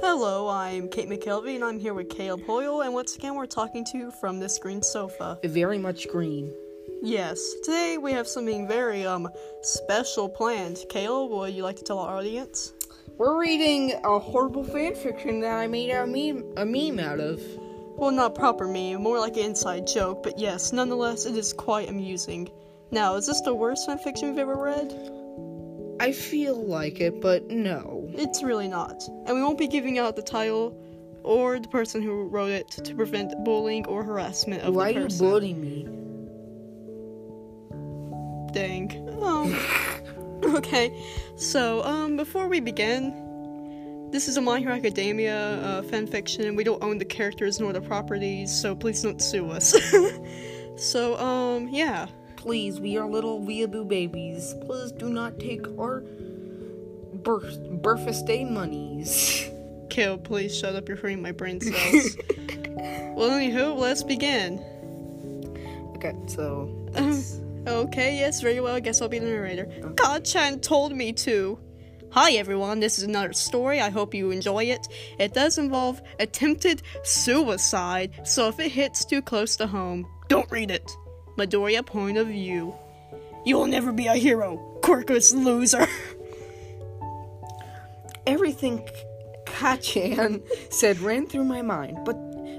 Hello, 0.00 0.48
I'm 0.48 0.88
Kate 0.88 1.08
McKelvey, 1.08 1.54
and 1.54 1.64
I'm 1.64 1.78
here 1.78 1.94
with 1.94 2.10
Caleb 2.10 2.44
Hoyle, 2.44 2.82
and 2.82 2.92
once 2.92 3.16
again, 3.16 3.34
we're 3.34 3.46
talking 3.46 3.82
to 3.86 3.98
you 3.98 4.10
from 4.10 4.38
this 4.38 4.58
green 4.58 4.82
sofa. 4.82 5.38
Very 5.42 5.78
much 5.78 6.06
green. 6.08 6.52
Yes, 7.02 7.54
today 7.64 7.96
we 7.96 8.12
have 8.12 8.28
something 8.28 8.68
very 8.68 9.06
um 9.06 9.28
special 9.62 10.28
planned. 10.28 10.84
Caleb, 10.90 11.30
would 11.30 11.54
you 11.54 11.62
like 11.62 11.76
to 11.76 11.84
tell 11.84 11.98
our 11.98 12.18
audience? 12.18 12.74
We're 13.16 13.40
reading 13.40 13.94
a 14.04 14.18
horrible 14.18 14.64
fanfiction 14.64 15.40
that 15.40 15.54
I 15.54 15.66
made 15.66 15.90
a 15.90 16.06
meme, 16.06 16.44
a 16.58 16.66
meme 16.66 17.00
out 17.00 17.18
of. 17.18 17.40
Well, 17.96 18.10
not 18.10 18.34
proper 18.34 18.68
meme, 18.68 19.02
more 19.02 19.18
like 19.18 19.38
an 19.38 19.44
inside 19.44 19.86
joke, 19.86 20.22
but 20.22 20.38
yes, 20.38 20.72
nonetheless, 20.72 21.24
it 21.24 21.36
is 21.36 21.54
quite 21.54 21.88
amusing. 21.88 22.50
Now, 22.90 23.14
is 23.14 23.26
this 23.26 23.40
the 23.40 23.54
worst 23.54 23.88
fanfiction 23.88 24.24
you've 24.24 24.38
ever 24.38 24.56
read? 24.56 25.15
I 25.98 26.12
feel 26.12 26.56
like 26.66 27.00
it, 27.00 27.20
but 27.20 27.50
no. 27.50 28.08
It's 28.12 28.42
really 28.42 28.68
not. 28.68 29.02
And 29.26 29.36
we 29.36 29.42
won't 29.42 29.58
be 29.58 29.66
giving 29.68 29.98
out 29.98 30.16
the 30.16 30.22
title 30.22 30.76
or 31.22 31.58
the 31.58 31.68
person 31.68 32.02
who 32.02 32.24
wrote 32.28 32.50
it 32.50 32.68
to 32.68 32.94
prevent 32.94 33.32
bullying 33.44 33.86
or 33.86 34.04
harassment 34.04 34.62
of 34.62 34.74
Why 34.74 34.92
the 34.92 35.00
you 35.00 35.04
person. 35.06 35.26
bully 35.26 35.54
me? 35.54 35.88
Dang. 38.52 39.08
Um. 39.22 39.58
okay. 40.56 41.04
So, 41.36 41.82
um, 41.84 42.16
before 42.16 42.48
we 42.48 42.60
begin, 42.60 44.08
this 44.10 44.28
is 44.28 44.36
a 44.36 44.40
My 44.40 44.60
Hero 44.60 44.74
Academia 44.74 45.60
uh, 45.62 45.82
fanfiction. 45.82 46.46
And 46.46 46.56
we 46.56 46.64
don't 46.64 46.82
own 46.82 46.98
the 46.98 47.04
characters 47.04 47.58
nor 47.58 47.72
the 47.72 47.80
properties, 47.80 48.52
so 48.52 48.76
please 48.76 49.02
don't 49.02 49.20
sue 49.20 49.50
us. 49.50 49.74
so, 50.76 51.16
um, 51.18 51.68
yeah. 51.68 52.06
Please, 52.46 52.78
we 52.78 52.96
are 52.96 53.08
little 53.08 53.40
weeaboo 53.40 53.88
babies. 53.88 54.54
Please 54.66 54.92
do 54.92 55.08
not 55.08 55.40
take 55.40 55.66
our 55.80 56.04
birth 57.12 57.58
birthday 57.82 58.44
monies. 58.44 59.50
Kill, 59.90 60.16
please 60.16 60.56
shut 60.56 60.76
up. 60.76 60.86
You're 60.86 60.96
hurting 60.96 61.20
my 61.20 61.32
brain 61.32 61.60
cells. 61.60 62.16
well, 63.16 63.30
anywho, 63.30 63.76
let's 63.76 64.04
begin. 64.04 64.60
Okay, 65.96 66.14
so 66.28 66.70
Okay, 67.66 68.16
yes, 68.16 68.40
very 68.40 68.60
well. 68.60 68.76
I 68.76 68.80
guess 68.80 69.02
I'll 69.02 69.08
be 69.08 69.18
the 69.18 69.26
narrator. 69.26 69.68
Oh. 69.82 69.88
God-chan 69.88 70.60
told 70.60 70.94
me 70.94 71.12
to. 71.14 71.58
Hi 72.12 72.34
everyone, 72.34 72.78
this 72.78 72.96
is 72.96 73.02
another 73.02 73.32
story. 73.32 73.80
I 73.80 73.90
hope 73.90 74.14
you 74.14 74.30
enjoy 74.30 74.66
it. 74.66 74.86
It 75.18 75.34
does 75.34 75.58
involve 75.58 76.00
attempted 76.20 76.82
suicide, 77.02 78.20
so 78.22 78.46
if 78.46 78.60
it 78.60 78.70
hits 78.70 79.04
too 79.04 79.20
close 79.20 79.56
to 79.56 79.66
home, 79.66 80.06
don't 80.28 80.48
read 80.52 80.70
it. 80.70 80.96
Midoriya 81.36 81.84
point 81.84 82.18
of 82.18 82.28
view. 82.28 82.74
You 83.44 83.56
will 83.56 83.66
never 83.66 83.92
be 83.92 84.06
a 84.06 84.14
hero, 84.14 84.78
quirkless 84.82 85.32
loser. 85.34 85.86
everything 88.26 88.86
Kachan 89.46 90.42
said 90.72 90.98
ran 91.00 91.26
through 91.26 91.44
my 91.44 91.62
mind, 91.62 91.98
but 92.04 92.16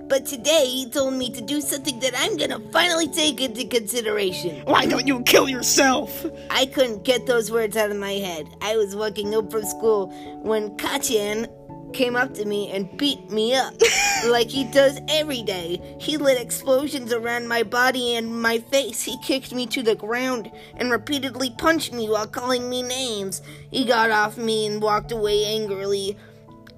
But 0.07 0.25
today 0.25 0.65
he 0.65 0.89
told 0.89 1.15
me 1.15 1.29
to 1.31 1.41
do 1.41 1.59
something 1.59 1.99
that 1.99 2.13
I'm 2.15 2.37
gonna 2.37 2.61
finally 2.71 3.09
take 3.09 3.41
into 3.41 3.67
consideration. 3.67 4.63
Why 4.63 4.85
don't 4.85 5.05
you 5.05 5.21
kill 5.23 5.49
yourself? 5.49 6.25
I 6.49 6.65
couldn't 6.65 7.03
get 7.03 7.25
those 7.27 7.51
words 7.51 7.75
out 7.75 7.91
of 7.91 7.97
my 7.97 8.13
head. 8.13 8.47
I 8.61 8.77
was 8.77 8.95
walking 8.95 9.33
home 9.33 9.49
from 9.51 9.65
school 9.65 10.07
when 10.43 10.77
Kachan 10.77 11.51
came 11.93 12.15
up 12.15 12.33
to 12.35 12.45
me 12.45 12.71
and 12.71 12.97
beat 12.97 13.29
me 13.29 13.55
up 13.55 13.73
like 14.27 14.49
he 14.49 14.65
does 14.65 14.99
every 15.07 15.41
day. 15.43 15.81
He 15.99 16.17
lit 16.17 16.39
explosions 16.39 17.13
around 17.13 17.47
my 17.47 17.63
body 17.63 18.15
and 18.15 18.41
my 18.41 18.59
face. 18.59 19.03
He 19.03 19.17
kicked 19.21 19.53
me 19.53 19.65
to 19.67 19.81
the 19.81 19.95
ground 19.95 20.51
and 20.75 20.91
repeatedly 20.91 21.51
punched 21.51 21.93
me 21.93 22.09
while 22.09 22.27
calling 22.27 22.69
me 22.69 22.83
names. 22.83 23.41
He 23.71 23.85
got 23.85 24.11
off 24.11 24.37
me 24.37 24.67
and 24.67 24.81
walked 24.81 25.11
away 25.11 25.45
angrily. 25.45 26.17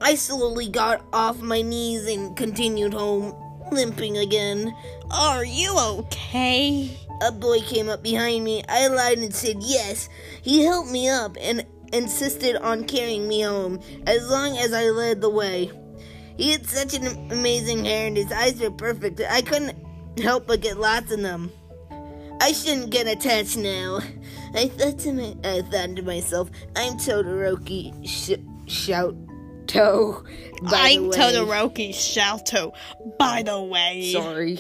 I 0.02 0.16
slowly 0.16 0.70
got 0.70 1.06
off 1.12 1.42
my 1.42 1.62
knees 1.62 2.08
and 2.08 2.36
continued 2.38 2.94
home, 2.94 3.36
limping 3.72 4.18
again. 4.18 4.74
Are 5.12 5.44
you 5.44 5.78
okay? 5.78 6.98
A 7.22 7.34
boy 7.34 7.60
came 7.60 7.90
up 7.90 8.02
behind 8.02 8.46
me. 8.46 8.64
I 8.70 8.88
lied 8.88 9.18
and 9.18 9.36
said 9.36 9.58
yes. 9.60 10.08
He 10.42 10.64
helped 10.64 10.90
me 10.90 11.10
up 11.10 11.36
and 11.40 11.66
insisted 11.94 12.56
on 12.58 12.84
carrying 12.86 13.28
me 13.28 13.42
home 13.42 13.80
as 14.06 14.30
long 14.30 14.58
as 14.58 14.74
I 14.74 14.90
led 14.90 15.22
the 15.22 15.30
way. 15.30 15.72
He 16.38 16.52
had 16.52 16.66
such 16.66 16.94
an 16.94 17.08
amazing 17.32 17.86
hair 17.86 18.08
and 18.08 18.16
his 18.16 18.32
eyes 18.32 18.60
were 18.60 18.72
perfect. 18.72 19.22
I 19.30 19.42
couldn't 19.42 19.76
help 20.20 20.48
but 20.48 20.62
get 20.62 20.78
lots 20.78 21.12
of 21.12 21.22
them. 21.22 21.52
I 22.42 22.54
shouldn't 22.54 22.90
get 22.90 23.08
attached 23.08 23.58
now. 23.58 24.00
I 24.54 24.70
thought 24.70 24.98
to 25.00 25.14
my, 25.14 25.36
I 25.44 25.62
thought 25.62 25.96
to 25.98 26.02
myself, 26.02 26.50
I'm 26.76 26.94
Todoroki. 26.94 27.94
Sh- 28.08 28.72
shout, 28.72 29.16
toe. 29.68 30.24
I'm. 30.68 31.12
Todoroki 31.12 31.90
Shalto, 31.90 32.72
by 33.18 33.44
the 33.44 33.62
way. 33.62 34.12
sorry. 34.14 34.60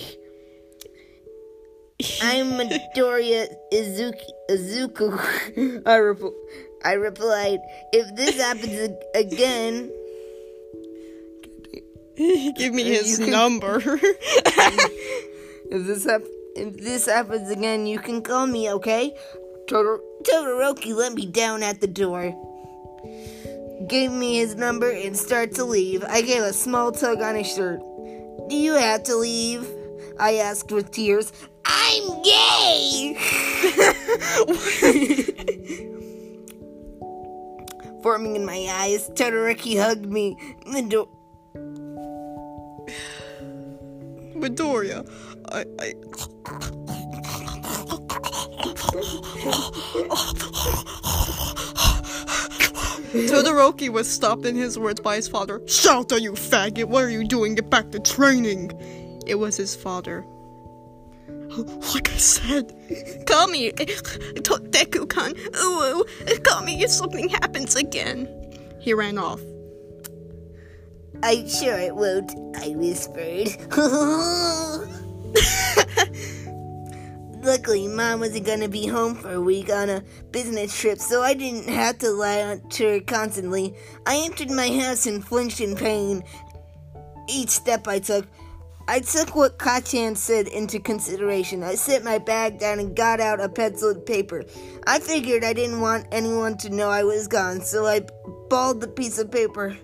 I'm 2.21 2.51
Midoriya 2.57 3.47
Izuki, 3.73 4.29
Izuku. 4.49 5.83
I, 5.85 5.97
rep- 5.97 6.33
I 6.83 6.93
replied, 6.93 7.59
if 7.93 8.15
this 8.15 8.37
happens 8.39 8.95
again, 9.15 9.91
Give 12.55 12.73
me 12.73 12.83
his 12.83 13.17
can- 13.17 13.31
number. 13.31 13.79
If 15.71 15.85
this 15.85 16.03
hap- 16.05 16.23
if 16.55 16.77
this 16.77 17.05
happens 17.05 17.51
again, 17.51 17.85
you 17.85 17.99
can 17.99 18.23
call 18.23 18.47
me, 18.47 18.71
okay? 18.71 19.15
Todor- 19.67 19.99
Todoroki 20.23 20.95
let 20.95 21.13
me 21.13 21.27
down 21.27 21.61
at 21.61 21.79
the 21.79 21.85
door. 21.87 22.33
Gave 23.87 24.11
me 24.11 24.37
his 24.37 24.55
number 24.55 24.89
and 24.89 25.15
started 25.15 25.53
to 25.55 25.65
leave. 25.65 26.03
I 26.03 26.21
gave 26.23 26.41
a 26.41 26.53
small 26.53 26.91
tug 26.91 27.21
on 27.21 27.35
his 27.35 27.53
shirt. 27.53 27.79
Do 28.49 28.55
you 28.55 28.73
have 28.73 29.03
to 29.03 29.15
leave? 29.15 29.67
I 30.19 30.37
asked 30.37 30.71
with 30.71 30.89
tears. 30.91 31.31
I'm 31.71 32.23
gay! 32.23 33.13
Forming 38.01 38.35
in 38.35 38.43
my 38.45 38.67
eyes, 38.71 39.07
Todoroki 39.09 39.79
hugged 39.79 40.07
me. 40.07 40.35
Door. 40.89 41.09
Midoriya, 44.35 45.07
I, 45.51 45.65
I. 45.79 45.93
Todoroki 53.27 53.89
was 53.89 54.09
stopped 54.09 54.45
in 54.45 54.55
his 54.55 54.79
words 54.79 55.01
by 55.01 55.17
his 55.17 55.27
father. 55.27 55.61
Shout, 55.67 56.11
out, 56.11 56.21
you 56.21 56.31
faggot! 56.31 56.85
What 56.85 57.03
are 57.03 57.09
you 57.09 57.27
doing? 57.27 57.55
Get 57.55 57.69
back 57.69 57.91
to 57.91 57.99
training! 57.99 58.71
It 59.27 59.35
was 59.35 59.57
his 59.57 59.75
father. 59.75 60.25
Like 61.49 62.09
I 62.09 62.17
said, 62.17 62.71
call 63.25 63.47
me 63.47 63.71
Deku-kan. 63.71 65.33
Ooh, 65.57 66.05
call 66.43 66.61
me 66.61 66.83
if 66.83 66.91
something 66.91 67.29
happens 67.29 67.75
again. 67.75 68.27
He 68.79 68.93
ran 68.93 69.17
off. 69.17 69.41
I'm 71.23 71.49
sure 71.49 71.77
it 71.77 71.95
won't, 71.95 72.31
I 72.55 72.69
whispered. 72.75 73.49
Luckily, 77.43 77.87
Mom 77.87 78.19
wasn't 78.19 78.45
gonna 78.45 78.69
be 78.69 78.85
home 78.85 79.15
for 79.15 79.33
a 79.33 79.41
week 79.41 79.71
on 79.71 79.89
a 79.89 80.03
business 80.31 80.77
trip, 80.77 80.99
so 80.99 81.21
I 81.21 81.33
didn't 81.33 81.67
have 81.67 81.97
to 81.99 82.11
lie 82.11 82.61
to 82.69 82.87
her 82.87 82.99
constantly. 82.99 83.73
I 84.05 84.17
entered 84.17 84.51
my 84.51 84.69
house 84.69 85.07
and 85.07 85.25
flinched 85.25 85.61
in 85.61 85.75
pain. 85.75 86.23
Each 87.27 87.49
step 87.49 87.87
I 87.87 87.99
took, 87.99 88.27
I 88.89 89.01
took 89.01 89.35
what 89.35 89.59
Kachan 89.59 90.17
said 90.17 90.47
into 90.47 90.79
consideration. 90.79 91.61
I 91.61 91.75
set 91.75 92.03
my 92.03 92.17
bag 92.17 92.57
down 92.57 92.79
and 92.79 92.95
got 92.95 93.19
out 93.19 93.39
a 93.39 93.47
pencil 93.47 93.89
and 93.89 94.03
paper. 94.03 94.43
I 94.87 94.97
figured 94.97 95.43
I 95.43 95.53
didn't 95.53 95.79
want 95.79 96.07
anyone 96.11 96.57
to 96.57 96.71
know 96.71 96.89
I 96.89 97.03
was 97.03 97.27
gone, 97.27 97.61
so 97.61 97.85
I 97.85 98.01
balled 98.49 98.81
the 98.81 98.87
piece 98.87 99.19
of 99.19 99.29
paper 99.29 99.77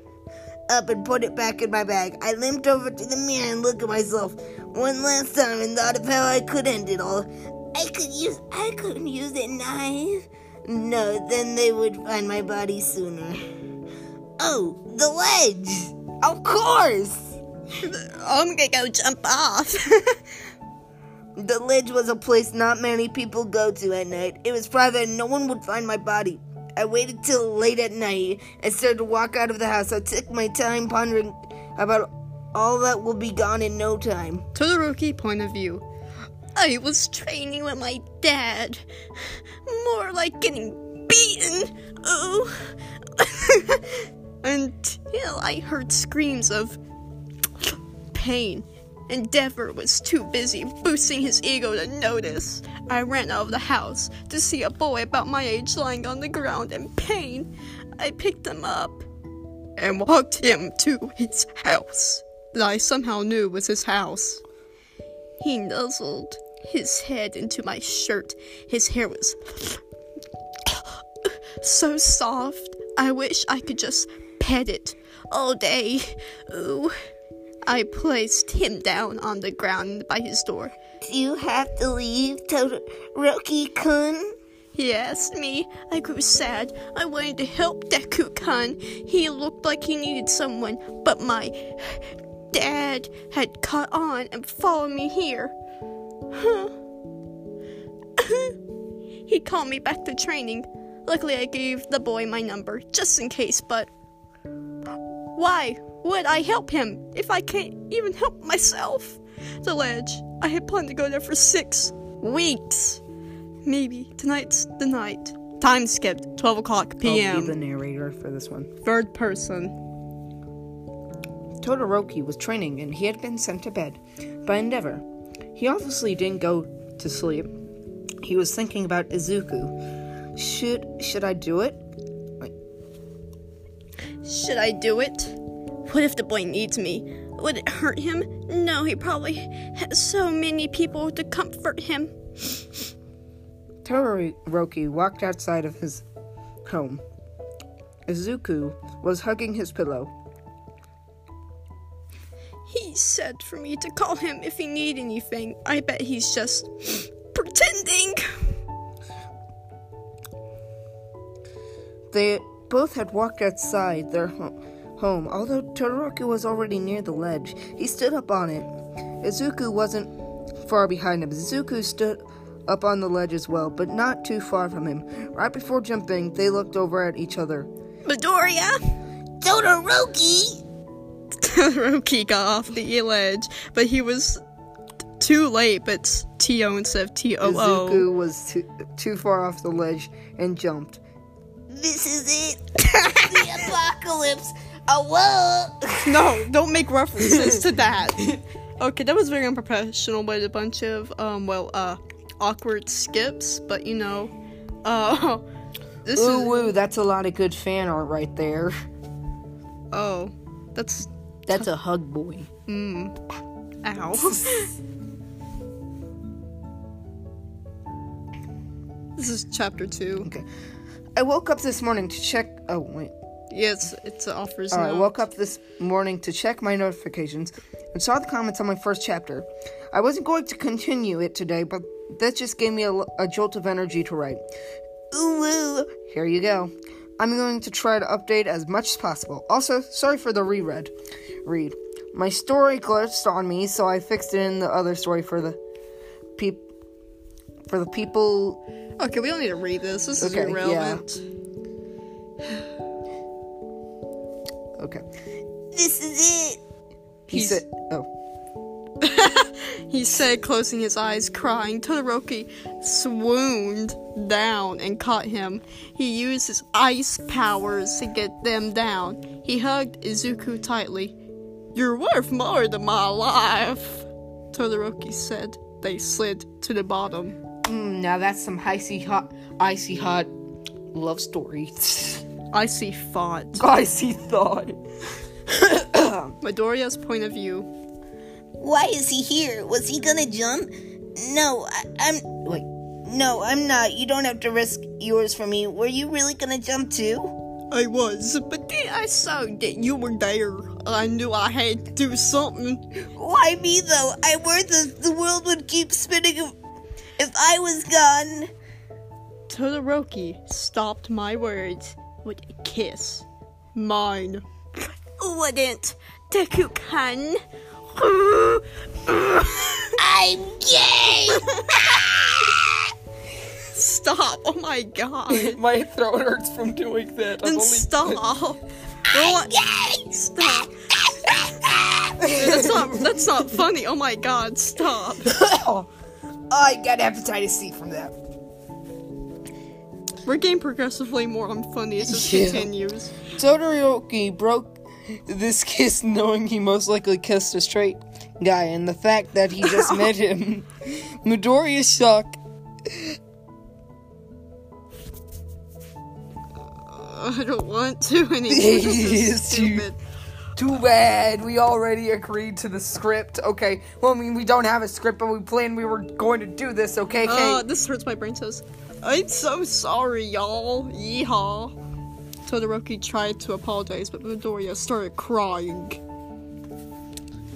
up 0.72 0.90
and 0.90 1.06
put 1.06 1.24
it 1.24 1.36
back 1.36 1.62
in 1.62 1.70
my 1.70 1.84
bag. 1.84 2.18
I 2.24 2.34
limped 2.34 2.66
over 2.66 2.90
to 2.90 3.06
the 3.06 3.16
mirror 3.16 3.52
and 3.52 3.62
looked 3.62 3.84
at 3.84 3.90
myself 3.90 4.34
one 4.64 5.04
last 5.04 5.36
time 5.36 5.62
and 5.62 5.78
thought 5.78 6.00
of 6.00 6.08
how 6.08 6.26
I 6.26 6.40
could 6.40 6.66
end 6.66 6.90
it 6.90 7.00
all. 7.00 7.32
I 7.76 7.86
could 7.90 8.12
use 8.12 8.42
I 8.52 8.72
couldn't 8.76 9.06
use 9.06 9.34
a 9.34 9.46
knife. 9.46 10.28
No, 10.68 11.30
then 11.30 11.54
they 11.54 11.72
would 11.72 11.96
find 11.98 12.28
my 12.28 12.42
body 12.42 12.82
sooner. 12.82 13.36
Oh, 14.40 14.82
the 14.96 15.10
ledge! 15.10 15.94
Of 16.24 16.44
course! 16.44 17.25
I'm 18.26 18.56
gonna 18.56 18.70
go 18.70 18.88
jump 18.88 19.20
off. 19.26 19.76
The 21.38 21.60
ledge 21.60 21.92
was 21.92 22.08
a 22.08 22.16
place 22.16 22.54
not 22.54 22.80
many 22.80 23.10
people 23.10 23.44
go 23.44 23.70
to 23.70 23.94
at 23.94 24.08
night. 24.08 24.38
It 24.46 24.54
was 24.54 24.70
private 24.70 25.04
and 25.04 25.18
no 25.18 25.26
one 25.26 25.50
would 25.50 25.66
find 25.66 25.86
my 25.86 25.98
body. 25.98 26.40
I 26.78 26.86
waited 26.86 27.26
till 27.26 27.56
late 27.56 27.78
at 27.78 27.92
night 27.92 28.42
and 28.64 28.74
started 28.74 29.00
to 29.00 29.04
walk 29.04 29.36
out 29.36 29.52
of 29.52 29.60
the 29.60 29.68
house. 29.68 29.92
I 29.92 30.00
took 30.00 30.32
my 30.32 30.48
time 30.48 30.88
pondering 30.88 31.36
about 31.78 32.10
all 32.54 32.80
that 32.80 33.04
will 33.04 33.16
be 33.16 33.32
gone 33.32 33.62
in 33.62 33.78
no 33.78 33.98
time. 33.98 34.40
Todoroki 34.54 35.16
point 35.18 35.42
of 35.42 35.52
view. 35.52 35.84
I 36.56 36.78
was 36.78 37.10
training 37.10 37.66
with 37.66 37.80
my 37.80 38.00
dad. 38.22 38.80
More 39.84 40.14
like 40.14 40.40
getting 40.40 41.06
beaten. 41.08 41.78
Oh. 42.06 42.50
until 44.46 45.38
I 45.40 45.60
heard 45.60 45.92
screams 45.92 46.50
of 46.50 46.78
pain. 48.26 48.64
Endeavor 49.12 49.72
was 49.72 50.02
too 50.02 50.24
busy 50.32 50.66
boosting 50.84 51.22
his 51.22 51.44
ego 51.44 51.76
to 51.76 51.86
notice. 52.00 52.64
I 52.90 53.04
ran 53.04 53.30
out 53.30 53.44
of 53.44 53.52
the 53.52 53.60
house 53.60 54.10
to 54.30 54.42
see 54.42 54.64
a 54.64 54.70
boy 54.72 55.04
about 55.04 55.28
my 55.28 55.44
age 55.44 55.78
lying 55.78 56.08
on 56.08 56.20
the 56.20 56.28
ground 56.28 56.72
in 56.72 56.90
pain. 56.96 57.56
I 58.00 58.10
picked 58.10 58.48
him 58.48 58.66
up 58.66 58.90
and 59.78 60.00
walked 60.00 60.44
him 60.44 60.72
to 60.80 61.12
his 61.16 61.46
house 61.64 62.24
that 62.56 62.64
I 62.64 62.78
somehow 62.78 63.22
knew 63.22 63.48
was 63.48 63.68
his 63.68 63.84
house. 63.84 64.42
He 65.44 65.60
nuzzled 65.60 66.34
his 66.70 67.02
head 67.02 67.36
into 67.36 67.62
my 67.64 67.78
shirt. 67.78 68.34
His 68.68 68.88
hair 68.88 69.08
was 69.08 69.36
so 71.62 71.98
soft. 71.98 72.76
I 72.98 73.12
wish 73.12 73.46
I 73.50 73.60
could 73.60 73.78
just 73.78 74.10
pet 74.40 74.68
it 74.68 74.96
all 75.32 75.54
day. 75.54 76.00
Ooh. 76.52 76.90
I 77.68 77.84
placed 77.84 78.52
him 78.52 78.80
down 78.80 79.20
on 79.20 79.40
the 79.40 79.52
ground 79.52 80.06
by 80.08 80.20
his 80.20 80.44
door. 80.44 80.72
Do 81.02 81.18
you 81.18 81.36
have 81.36 81.74
to 81.78 81.90
leave, 81.92 82.38
Todoroki-kun? 82.48 84.34
He 84.72 84.94
asked 84.94 85.36
me. 85.36 85.68
I 85.92 86.00
grew 86.00 86.22
sad. 86.22 86.78
I 86.98 87.06
wanted 87.06 87.38
to 87.38 87.46
help 87.46 87.90
Deku-kun. 87.90 88.80
He 88.80 89.30
looked 89.30 89.66
like 89.66 89.84
he 89.84 89.96
needed 89.96 90.30
someone, 90.30 90.78
but 91.04 91.22
my 91.22 91.50
dad 92.52 93.10
had 93.32 93.62
caught 93.62 93.90
on 93.92 94.28
and 94.32 94.46
followed 94.46 94.92
me 94.92 95.08
here. 95.08 95.50
Huh. 96.34 96.70
he 99.28 99.40
called 99.40 99.70
me 99.70 99.80
back 99.80 100.04
to 100.06 100.14
training. 100.16 100.66
Luckily, 101.08 101.36
I 101.36 101.46
gave 101.46 101.88
the 101.90 102.00
boy 102.00 102.26
my 102.26 102.42
number, 102.42 102.82
just 102.92 103.20
in 103.20 103.30
case, 103.30 103.62
but. 103.62 103.90
Why 105.36 105.78
would 106.04 106.26
I 106.26 106.42
help 106.42 106.70
him 106.70 107.12
if 107.16 107.30
I 107.30 107.42
can't 107.42 107.76
even 107.94 108.14
help 108.14 108.42
myself? 108.44 109.20
The 109.64 109.74
ledge. 109.74 110.12
I 110.42 110.48
had 110.48 110.68
planned 110.68 110.88
to 110.90 110.94
go 110.94 111.10
there 111.10 111.20
for 111.20 111.36
six 111.36 111.92
weeks. 112.22 113.02
Maybe 113.66 114.12
tonight's 114.18 114.66
the 114.80 114.86
night. 114.86 115.34
Time 115.62 115.88
skipped, 115.88 116.38
12 116.38 116.60
o'clock 116.60 117.00
p.m. 117.00 117.36
I'll 117.36 117.42
be 117.42 117.48
the 117.48 117.56
narrator 117.56 118.12
for 118.12 118.30
this 118.30 118.50
one. 118.50 118.66
Third 118.84 119.14
person. 119.14 119.70
Todoroki 121.62 122.24
was 122.24 122.38
training 122.38 122.80
and 122.82 122.94
he 122.94 123.06
had 123.06 123.20
been 123.22 123.38
sent 123.38 123.64
to 123.64 123.72
bed 123.72 124.00
by 124.46 124.58
Endeavor. 124.58 125.02
He 125.56 125.68
obviously 125.68 126.14
didn't 126.14 126.42
go 126.42 126.64
to 127.00 127.10
sleep. 127.10 127.48
He 128.24 128.36
was 128.36 128.54
thinking 128.54 128.86
about 128.86 129.10
Izuku. 129.10 130.38
Should 130.38 130.86
should 131.02 131.24
I 131.24 131.34
do 131.34 131.62
it? 131.62 131.76
Should 134.26 134.58
I 134.58 134.72
do 134.72 135.02
it? 135.02 135.36
What 135.92 136.04
if 136.04 136.16
the 136.16 136.24
boy 136.24 136.46
needs 136.46 136.80
me? 136.80 137.04
Would 137.30 137.58
it 137.58 137.70
hurt 137.70 138.00
him? 138.00 138.24
No, 138.48 138.84
he 138.84 138.96
probably 138.96 139.34
has 139.76 140.02
so 140.02 140.32
many 140.32 140.68
people 140.68 141.12
to 141.12 141.24
comfort 141.24 141.80
him. 141.80 142.10
Todoroki 143.84 144.90
walked 144.90 145.22
outside 145.22 145.64
of 145.64 145.76
his 145.76 146.04
home. 146.68 147.00
Izuku 148.08 148.74
was 149.04 149.22
hugging 149.22 149.54
his 149.54 149.72
pillow. 149.72 150.10
He 152.68 152.96
said 152.96 153.44
for 153.44 153.58
me 153.58 153.76
to 153.78 153.90
call 153.92 154.16
him 154.16 154.42
if 154.42 154.58
he 154.58 154.66
need 154.66 154.98
anything. 154.98 155.56
I 155.68 155.82
bet 155.82 156.02
he's 156.02 156.34
just 156.34 156.68
pretending. 157.36 158.16
They 162.12 162.40
both 162.70 162.96
had 162.96 163.12
walked 163.12 163.42
outside 163.42 164.12
their 164.12 164.28
ho- 164.28 164.62
home. 165.00 165.28
Although 165.28 165.62
Todoroki 165.62 166.28
was 166.28 166.46
already 166.46 166.80
near 166.80 167.02
the 167.02 167.12
ledge, 167.12 167.56
he 167.78 167.88
stood 167.88 168.14
up 168.14 168.32
on 168.32 168.50
it. 168.50 168.64
Izuku 169.26 169.72
wasn't 169.72 170.10
far 170.70 170.88
behind 170.88 171.24
him. 171.24 171.32
Izuku 171.32 171.84
stood 171.84 172.22
up 172.68 172.84
on 172.84 173.00
the 173.00 173.10
ledge 173.10 173.34
as 173.34 173.48
well, 173.48 173.70
but 173.70 173.90
not 173.90 174.26
too 174.26 174.40
far 174.40 174.70
from 174.70 174.88
him. 174.88 175.04
Right 175.34 175.54
before 175.54 175.82
jumping, 175.82 176.34
they 176.34 176.50
looked 176.50 176.76
over 176.76 177.08
at 177.08 177.18
each 177.18 177.38
other. 177.38 177.64
Midoriya! 178.04 179.40
Todoroki! 179.40 180.64
Todoroki 181.30 182.26
got 182.26 182.48
off 182.48 182.68
the 182.70 183.02
ledge, 183.02 183.48
but 183.74 183.86
he 183.86 184.02
was 184.02 184.42
too 185.20 185.50
late, 185.50 185.84
but 185.86 186.26
T-O 186.38 186.78
instead 186.78 187.04
of 187.04 187.14
T-O-O. 187.14 187.52
Izuku 187.52 188.16
was 188.16 188.52
too, 188.52 188.88
too 188.98 189.18
far 189.18 189.46
off 189.46 189.64
the 189.64 189.70
ledge 189.70 190.10
and 190.38 190.58
jumped. 190.58 191.00
This 191.76 192.06
is 192.06 192.54
it. 192.54 192.68
the 192.78 193.68
apocalypse. 193.68 194.52
Oh, 194.88 195.04
whoa. 196.06 196.12
No, 196.12 196.46
don't 196.52 196.72
make 196.72 196.90
references 196.92 197.60
to 197.60 197.72
that. 197.74 198.12
Okay, 198.82 199.06
that 199.06 199.16
was 199.16 199.30
very 199.30 199.46
unprofessional 199.48 200.22
with 200.24 200.44
a 200.44 200.50
bunch 200.50 200.84
of 200.84 201.14
um 201.18 201.48
well 201.48 201.72
uh 201.74 201.96
awkward 202.42 202.90
skips, 202.90 203.58
but 203.62 203.86
you 203.88 203.96
know, 203.96 204.30
uh 204.84 205.38
this 206.04 206.20
Ooh, 206.20 206.42
is 206.42 206.46
woo, 206.46 206.72
that's 206.74 206.98
a 206.98 207.04
lot 207.04 207.26
of 207.26 207.34
good 207.36 207.56
fan 207.56 207.88
art 207.88 208.10
right 208.10 208.36
there. 208.36 208.72
oh, 209.94 210.30
that's 210.74 211.08
That's 211.48 211.68
a 211.68 211.76
hug 211.78 212.12
boy. 212.12 212.44
Mmm. 212.68 213.16
Ow. 213.86 214.12
this 219.16 219.30
is 219.30 219.46
chapter 219.54 219.88
2. 219.88 220.24
Okay. 220.28 220.44
I 221.18 221.22
woke 221.22 221.50
up 221.50 221.62
this 221.62 221.82
morning 221.82 222.10
to 222.10 222.22
check. 222.22 222.48
Oh, 222.68 222.80
wait. 222.80 223.12
Yes, 223.50 223.96
it's 224.04 224.28
offers 224.28 224.74
All 224.74 224.80
right, 224.80 224.90
I 224.90 224.94
woke 224.94 225.18
up 225.18 225.36
this 225.36 225.60
morning 225.80 226.20
to 226.22 226.34
check 226.34 226.62
my 226.62 226.76
notifications 226.76 227.54
and 227.94 228.04
saw 228.04 228.20
the 228.20 228.26
comments 228.26 228.60
on 228.60 228.68
my 228.68 228.76
first 228.76 229.02
chapter. 229.06 229.46
I 229.94 230.02
wasn't 230.02 230.26
going 230.26 230.46
to 230.48 230.56
continue 230.56 231.22
it 231.22 231.36
today, 231.36 231.64
but 231.64 231.82
that 232.20 232.36
just 232.36 232.58
gave 232.58 232.74
me 232.74 232.84
a, 232.84 232.94
a 232.94 233.28
jolt 233.34 233.56
of 233.56 233.66
energy 233.66 234.04
to 234.04 234.16
write. 234.16 234.38
Ooh. 235.16 235.86
Here 236.14 236.26
you 236.26 236.42
go. 236.42 236.70
I'm 237.22 237.38
going 237.38 237.62
to 237.62 237.72
try 237.72 237.98
to 237.98 238.06
update 238.06 238.48
as 238.48 238.68
much 238.68 238.90
as 238.90 238.98
possible. 238.98 239.46
Also, 239.50 239.80
sorry 239.80 240.18
for 240.18 240.34
the 240.34 240.44
reread. 240.44 240.90
Read. 241.46 241.74
My 242.14 242.28
story 242.28 242.78
glitched 242.78 243.26
on 243.26 243.48
me, 243.48 243.68
so 243.68 243.88
I 243.88 244.02
fixed 244.02 244.34
it 244.34 244.42
in 244.42 244.60
the 244.60 244.70
other 244.70 244.96
story 244.96 245.22
for 245.22 245.40
the 245.40 245.58
peop 246.38 246.60
for 247.70 247.80
the 247.80 247.88
people 247.88 248.85
Okay, 249.02 249.20
we 249.20 249.28
don't 249.30 249.40
need 249.42 249.50
to 249.50 249.56
read 249.56 249.82
this. 249.82 250.06
This 250.06 250.24
is 250.24 250.32
Okay, 250.34 250.46
yeah. 250.46 250.52
irrelevant. 250.52 251.12
Okay. 254.80 255.02
This 255.72 256.04
is 256.04 256.54
it. 256.54 256.60
He 257.28 257.40
He's- 257.40 257.50
said 257.50 257.64
oh. 257.92 258.12
He 259.90 260.04
said, 260.04 260.42
closing 260.42 260.80
his 260.80 260.98
eyes, 260.98 261.30
crying. 261.30 261.80
Todoroki 261.80 262.50
swooned 262.84 263.96
down 264.28 264.80
and 264.82 265.00
caught 265.00 265.26
him. 265.26 265.62
He 265.96 266.20
used 266.20 266.48
his 266.48 266.64
ice 266.74 267.18
powers 267.28 268.00
to 268.00 268.08
get 268.08 268.32
them 268.44 268.74
down. 268.74 269.42
He 269.46 269.60
hugged 269.60 270.02
Izuku 270.02 270.62
tightly. 270.62 271.16
You're 271.76 271.98
worth 271.98 272.32
more 272.32 272.68
than 272.68 272.84
my 272.84 273.08
life, 273.08 274.04
Todoroki 274.52 275.14
said. 275.14 275.56
They 275.82 275.98
slid 275.98 276.46
to 276.64 276.74
the 276.74 276.84
bottom. 276.84 277.45
Mm, 277.66 278.02
now 278.02 278.18
that's 278.18 278.42
some 278.44 278.62
icy 278.64 279.00
hot 279.00 279.34
icy 279.60 279.96
hot 279.96 280.28
love 280.94 281.20
story. 281.20 281.72
Icy 282.54 282.92
thought. 282.92 283.60
icy 283.64 284.14
thought. 284.14 284.68
Midoriya's 286.42 286.96
point 286.96 287.24
of 287.24 287.34
view. 287.34 287.64
Why 288.54 288.86
is 288.94 289.10
he 289.10 289.22
here? 289.22 289.66
Was 289.66 289.90
he 289.90 290.00
gonna 290.00 290.26
jump? 290.26 290.72
No, 291.34 291.68
I, 291.70 291.84
I'm. 292.00 292.16
Wait. 292.46 292.64
No, 293.08 293.44
I'm 293.44 293.68
not. 293.68 293.94
You 293.94 294.08
don't 294.08 294.24
have 294.24 294.40
to 294.42 294.52
risk 294.52 294.80
yours 295.00 295.34
for 295.34 295.46
me. 295.46 295.68
Were 295.68 295.88
you 295.88 296.10
really 296.10 296.34
gonna 296.34 296.60
jump 296.60 296.92
too? 296.92 297.20
I 297.74 297.88
was, 297.88 298.40
but 298.48 298.70
then 298.70 298.88
I 298.90 299.06
saw 299.08 299.42
that 299.42 299.84
you 299.84 299.96
were 299.96 300.18
there. 300.18 300.54
I 300.86 301.08
knew 301.08 301.34
I 301.34 301.50
had 301.50 301.86
to 301.86 301.92
do 301.92 302.16
something. 302.16 302.78
Why 303.16 303.58
me 303.62 303.82
though? 303.82 304.14
I 304.24 304.38
worried 304.38 304.70
the, 304.70 304.96
the 305.02 305.12
world 305.12 305.46
would 305.46 305.68
keep 305.68 305.92
spinning 305.92 306.54
if, 307.20 307.30
if 307.30 307.36
I 307.36 307.60
was 307.60 307.84
gone. 307.84 308.50
Todoroki 309.48 310.36
stopped 310.52 311.10
my 311.10 311.36
words 311.36 311.96
with 312.24 312.40
a 312.50 312.54
kiss. 312.64 313.24
Mine. 313.76 314.42
Wouldn't 315.22 315.96
Deku-kan? 316.32 317.36
I'm 320.02 320.40
gay. 320.60 321.28
Stop! 323.74 324.40
Oh 324.46 324.58
my 324.62 324.82
god! 324.82 325.58
My 325.58 325.84
throat 325.84 326.22
hurts 326.22 326.54
from 326.56 326.76
doing 326.76 327.16
that. 327.16 327.42
Then 327.42 327.60
stop! 327.60 328.58
What? 329.14 329.54
Stop! 330.14 330.70
That's 332.20 332.68
not. 332.68 332.92
That's 332.94 333.28
not 333.28 333.52
funny. 333.52 333.86
Oh 333.86 333.96
my 333.96 334.16
god! 334.16 334.58
Stop! 334.58 335.16
I 336.56 336.76
got 336.84 337.00
hepatitis 337.00 337.50
C 337.50 337.72
from 337.72 337.90
that. 337.92 338.12
We're 340.26 340.38
getting 340.38 340.60
progressively 340.60 341.28
more 341.28 341.50
unfunny 341.50 342.02
as 342.02 342.10
this 342.10 342.34
Yeah. 342.34 342.46
continues. 342.46 343.12
Todoroki 343.38 344.36
broke 344.36 344.80
this 345.28 345.64
kiss 345.64 346.02
knowing 346.04 346.48
he 346.48 346.60
most 346.60 346.88
likely 346.88 347.18
kissed 347.20 347.54
a 347.54 347.62
straight 347.62 347.98
guy, 348.44 348.64
and 348.64 348.88
the 348.88 348.94
fact 348.94 349.34
that 349.36 349.52
he 349.52 349.62
just 349.62 349.96
met 349.98 350.16
him. 350.16 350.66
Midoriya's 351.26 351.94
shock. 351.96 352.26
Uh, 356.36 357.34
I 357.38 357.44
don't 357.44 357.66
want 357.66 358.02
to 358.04 358.18
anymore. 358.26 358.42
This 358.50 358.86
is 358.86 359.44
stupid. 359.50 359.94
Too 360.56 360.80
bad. 360.80 361.44
We 361.44 361.60
already 361.60 362.12
agreed 362.12 362.56
to 362.58 362.70
the 362.70 362.80
script. 362.80 363.40
Okay. 363.44 363.82
Well, 364.02 364.14
I 364.14 364.16
mean, 364.16 364.34
we 364.34 364.46
don't 364.46 364.64
have 364.66 364.84
a 364.84 364.88
script, 364.88 365.20
but 365.20 365.28
we 365.28 365.40
planned 365.40 365.76
we 365.76 365.84
were 365.86 366.02
going 366.02 366.40
to 366.40 366.46
do 366.46 366.72
this. 366.72 366.98
Okay, 366.98 367.28
Uh, 367.30 367.62
this 367.62 367.86
hurts 367.86 368.06
my 368.06 368.16
brain 368.16 368.36
cells. 368.36 368.64
I'm 369.04 369.28
so 369.28 369.64
sorry, 369.66 370.24
y'all. 370.24 370.86
Yeehaw. 370.92 371.82
Todoroki 372.48 373.02
tried 373.02 373.40
to 373.42 373.54
apologize, 373.54 374.10
but 374.10 374.22
Midoriya 374.22 374.76
started 374.76 375.16
crying. 375.16 375.90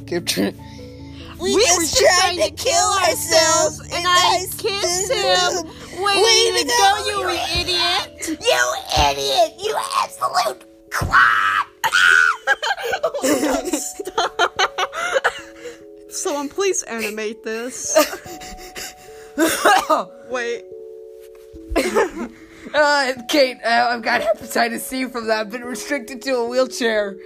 Keep 0.07 0.25
trying. 0.25 0.57
We, 1.39 1.55
We 1.55 1.61
just 1.61 1.79
were 1.79 2.05
tried 2.05 2.35
trying 2.35 2.49
to 2.49 2.55
kill 2.63 2.91
ourselves, 3.07 3.79
and 3.93 4.05
I 4.05 4.45
kissed 4.57 5.13
him. 5.13 6.03
Way 6.03 6.21
Way 6.21 6.51
to 6.51 6.59
to 6.59 6.67
go, 6.67 6.95
go, 6.97 7.05
you 7.07 7.29
idiot! 7.61 8.39
You 8.41 8.73
idiot! 9.07 9.53
You 9.57 9.75
absolute 10.03 10.65
clod! 14.15 14.39
Someone 16.09 16.49
please 16.49 16.83
animate 16.83 17.43
this. 17.43 17.97
Wait. 20.29 20.65
Uh, 22.71 23.13
Kate, 23.29 23.57
uh, 23.65 23.87
I've 23.89 24.03
got 24.03 24.21
hepatitis 24.21 24.81
C 24.81 25.05
from 25.05 25.27
that. 25.27 25.39
I've 25.39 25.49
been 25.49 25.63
restricted 25.63 26.21
to 26.23 26.35
a 26.35 26.47
wheelchair. 26.47 27.17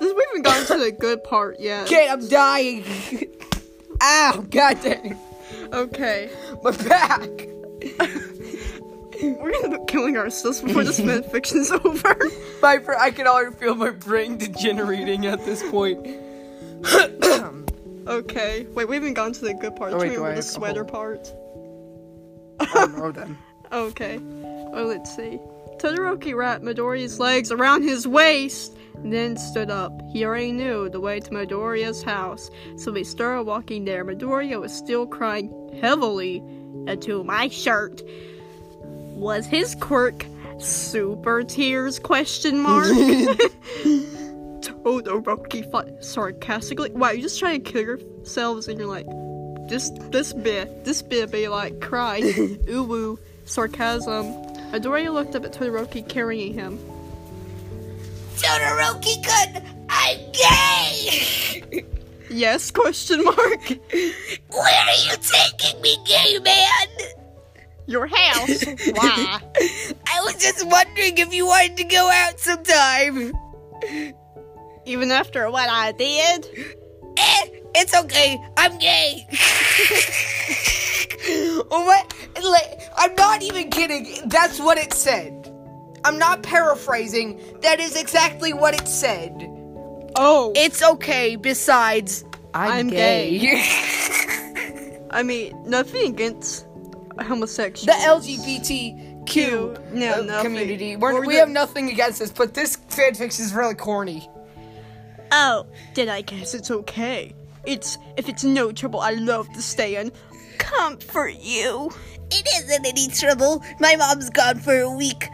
We 0.00 0.08
haven't 0.08 0.42
gotten 0.42 0.66
to 0.66 0.84
the 0.84 0.92
good 0.98 1.22
part 1.22 1.60
yet. 1.60 1.86
Kate, 1.86 2.08
I'm 2.08 2.26
dying. 2.26 2.84
Ow, 4.02 4.44
god 4.50 4.82
dang. 4.82 5.18
Okay. 5.72 6.30
My 6.62 6.70
back. 6.72 7.30
We're 9.22 9.52
gonna 9.62 9.78
be 9.78 9.84
killing 9.86 10.16
ourselves 10.16 10.60
before 10.60 10.84
this 10.84 11.00
fanfiction's 11.00 11.70
over. 11.84 12.16
My 12.62 12.78
br- 12.78 12.94
I 12.94 13.10
can 13.10 13.26
already 13.26 13.54
feel 13.56 13.74
my 13.74 13.90
brain 13.90 14.36
degenerating 14.38 15.26
at 15.26 15.44
this 15.44 15.62
point. 15.70 16.06
Okay. 18.06 18.66
Wait, 18.74 18.86
we 18.86 18.96
haven't 18.96 19.14
gotten 19.14 19.32
to 19.32 19.40
the 19.46 19.54
good 19.54 19.76
part. 19.76 19.94
Oh, 19.94 19.98
Do 19.98 20.02
wait, 20.06 20.12
do 20.14 20.24
I 20.26 20.30
the 20.30 20.34
have 20.36 20.44
sweater 20.44 20.84
part? 20.84 21.26
Um, 22.60 22.66
oh 22.74 22.92
no, 22.98 23.12
then. 23.12 23.38
Okay. 23.72 24.18
Well, 24.18 24.84
let's 24.86 25.16
see. 25.16 25.40
Todoroki 25.78 26.34
wrapped 26.36 26.62
Midoriya's 26.62 27.18
legs 27.18 27.50
around 27.50 27.82
his 27.82 28.06
waist, 28.06 28.76
and 28.96 29.10
then 29.12 29.36
stood 29.38 29.70
up. 29.70 29.90
He 30.12 30.24
already 30.24 30.52
knew 30.52 30.90
the 30.90 31.00
way 31.00 31.18
to 31.18 31.30
Midoriya's 31.30 32.02
house, 32.02 32.50
so 32.76 32.92
he 32.92 33.02
started 33.04 33.44
walking 33.44 33.86
there. 33.86 34.04
Midoriya 34.04 34.60
was 34.60 34.72
still 34.72 35.06
crying 35.06 35.50
heavily 35.80 36.36
into 36.86 37.24
my 37.24 37.48
shirt. 37.48 38.02
Was 39.14 39.46
his 39.46 39.74
quirk 39.76 40.26
super 40.58 41.42
tears? 41.42 41.98
Question 41.98 42.60
mark. 42.60 42.86
Todoroki 44.60 45.70
thought 45.70 46.04
sarcastically. 46.04 46.90
Wow, 46.90 47.10
you 47.10 47.22
just 47.22 47.38
trying 47.38 47.62
to 47.62 47.70
kill 47.70 47.82
yourselves, 47.82 48.68
and 48.68 48.78
you're 48.78 48.88
like, 48.88 49.06
this 49.68 49.90
this 50.10 50.32
bit, 50.32 50.84
this 50.84 51.02
bit 51.02 51.30
be 51.30 51.48
like 51.48 51.80
cry, 51.80 52.20
ooh 52.68 52.84
woo, 52.84 53.18
sarcasm. 53.44 54.26
Midoriya 54.72 55.12
looked 55.12 55.34
up 55.36 55.44
at 55.44 55.52
Todoroki 55.52 56.06
carrying 56.08 56.54
him. 56.54 56.78
Todoroki 58.36 59.24
kun, 59.24 59.62
I'm 59.88 60.18
gay! 60.32 61.84
Yes? 62.30 62.70
Question 62.72 63.22
mark. 63.22 63.36
Where 63.68 64.84
are 64.84 64.98
you 65.04 65.14
taking 65.22 65.80
me, 65.80 65.96
gay 66.04 66.38
man? 66.40 67.23
Your 67.86 68.06
house. 68.06 68.64
Why? 68.64 69.40
I 70.14 70.20
was 70.24 70.36
just 70.36 70.66
wondering 70.66 71.18
if 71.18 71.34
you 71.34 71.46
wanted 71.46 71.76
to 71.78 71.84
go 71.84 72.10
out 72.10 72.38
sometime. 72.40 73.32
Even 74.86 75.10
after 75.10 75.50
what 75.50 75.68
I 75.68 75.92
did. 75.92 76.46
Eh, 77.16 77.46
it's 77.74 77.94
okay. 77.94 78.38
I'm 78.56 78.78
gay. 78.78 79.26
My! 81.70 82.02
Like, 82.42 82.80
I'm 82.96 83.14
not 83.14 83.42
even 83.42 83.70
kidding. 83.70 84.28
That's 84.28 84.58
what 84.60 84.78
it 84.78 84.92
said. 84.92 85.50
I'm 86.04 86.18
not 86.18 86.42
paraphrasing. 86.42 87.40
That 87.62 87.80
is 87.80 87.96
exactly 87.96 88.52
what 88.52 88.74
it 88.74 88.86
said. 88.86 89.32
Oh, 90.16 90.52
It's 90.54 90.82
okay. 90.82 91.36
Besides, 91.36 92.24
I'm, 92.52 92.72
I'm 92.72 92.90
gay. 92.90 93.62
I 95.10 95.22
mean 95.22 95.54
nothing 95.68 96.12
against 96.12 96.66
homosexuals. 97.22 97.86
the 97.86 97.92
LGBTQ 98.04 99.92
No, 99.92 100.12
uh, 100.12 100.42
community. 100.42 100.96
We're, 100.96 101.12
Or 101.14 101.20
we 101.26 101.34
the- 101.34 101.40
have 101.40 101.48
nothing 101.48 101.90
against 101.90 102.18
this, 102.18 102.30
but 102.30 102.54
this 102.54 102.76
fanfiction 102.90 103.40
is 103.40 103.52
really 103.54 103.74
corny. 103.74 104.28
Oh, 105.32 105.66
then 105.94 106.08
I 106.08 106.20
guess 106.22 106.54
it's 106.54 106.70
okay. 106.70 107.32
It's 107.64 107.98
if 108.16 108.28
it's 108.28 108.44
no 108.44 108.72
trouble, 108.72 109.00
I 109.00 109.12
love 109.12 109.48
to 109.54 109.62
stay 109.62 109.96
and 109.96 110.12
comfort 110.58 111.34
you. 111.40 111.90
It 112.30 112.46
isn't 112.56 112.86
any 112.86 113.08
trouble. 113.08 113.62
My 113.80 113.96
mom's 113.96 114.30
gone 114.30 114.58
for 114.60 114.78
a 114.78 114.90
week, 114.90 115.28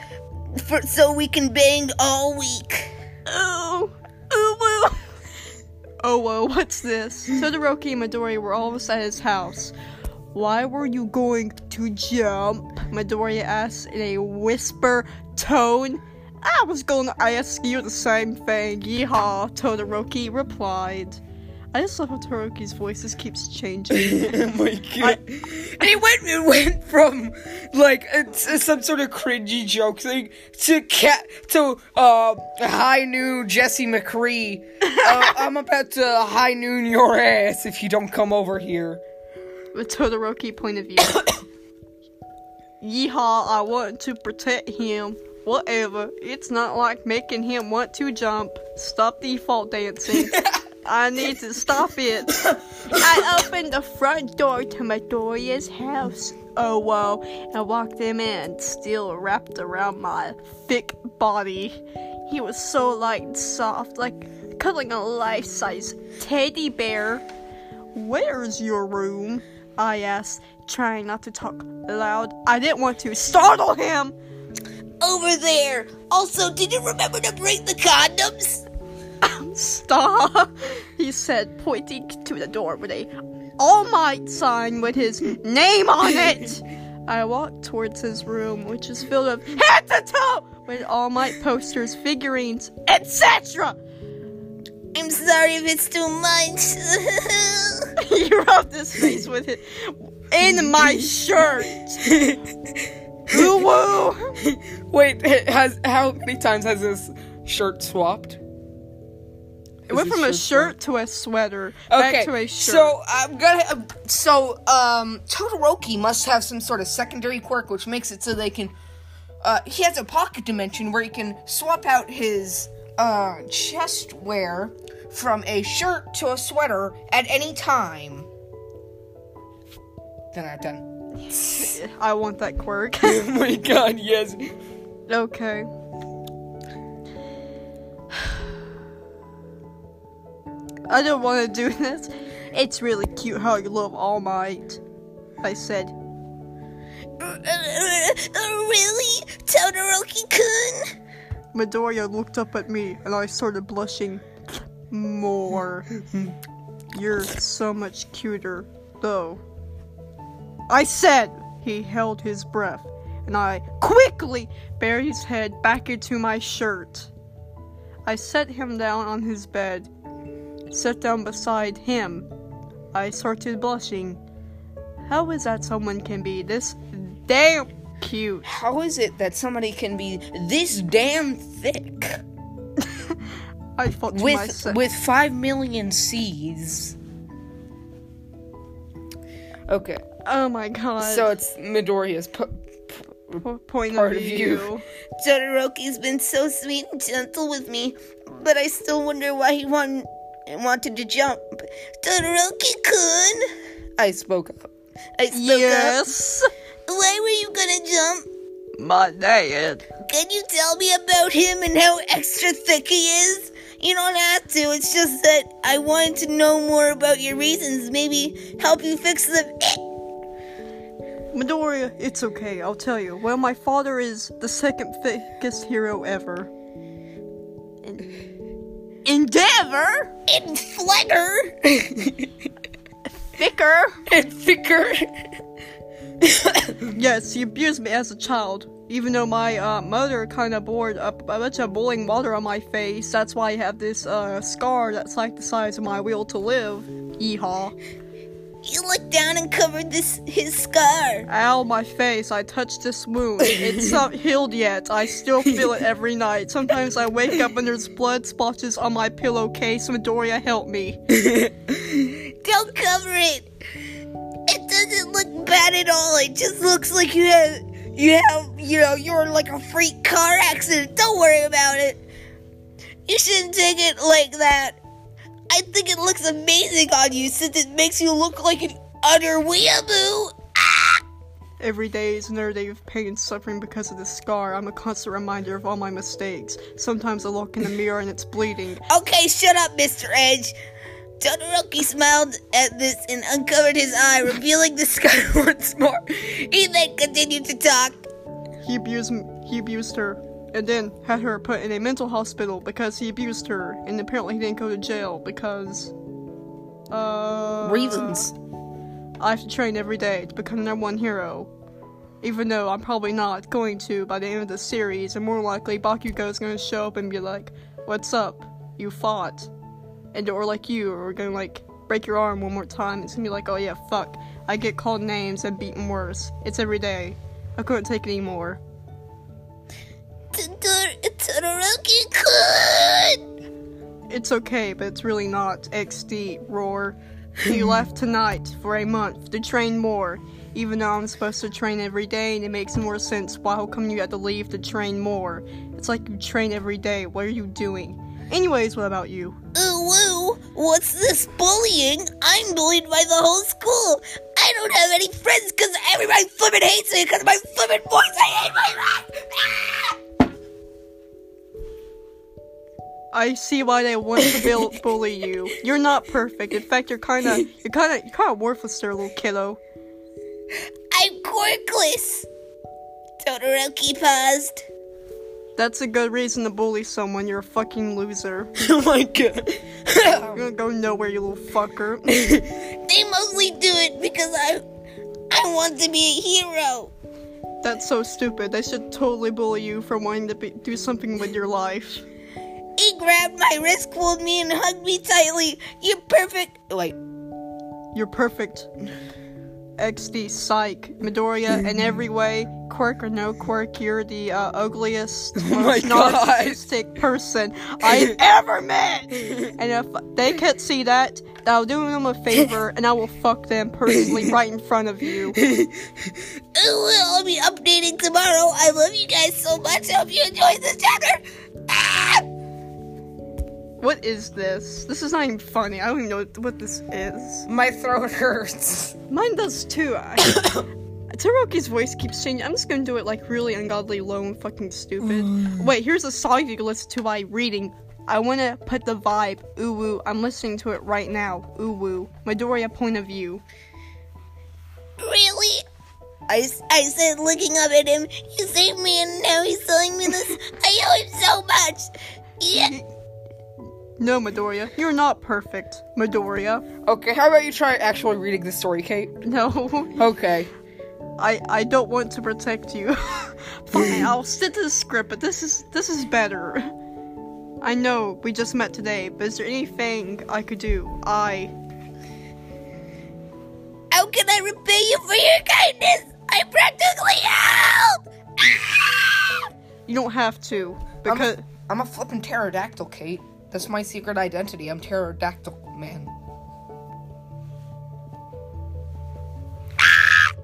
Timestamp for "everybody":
355.92-356.24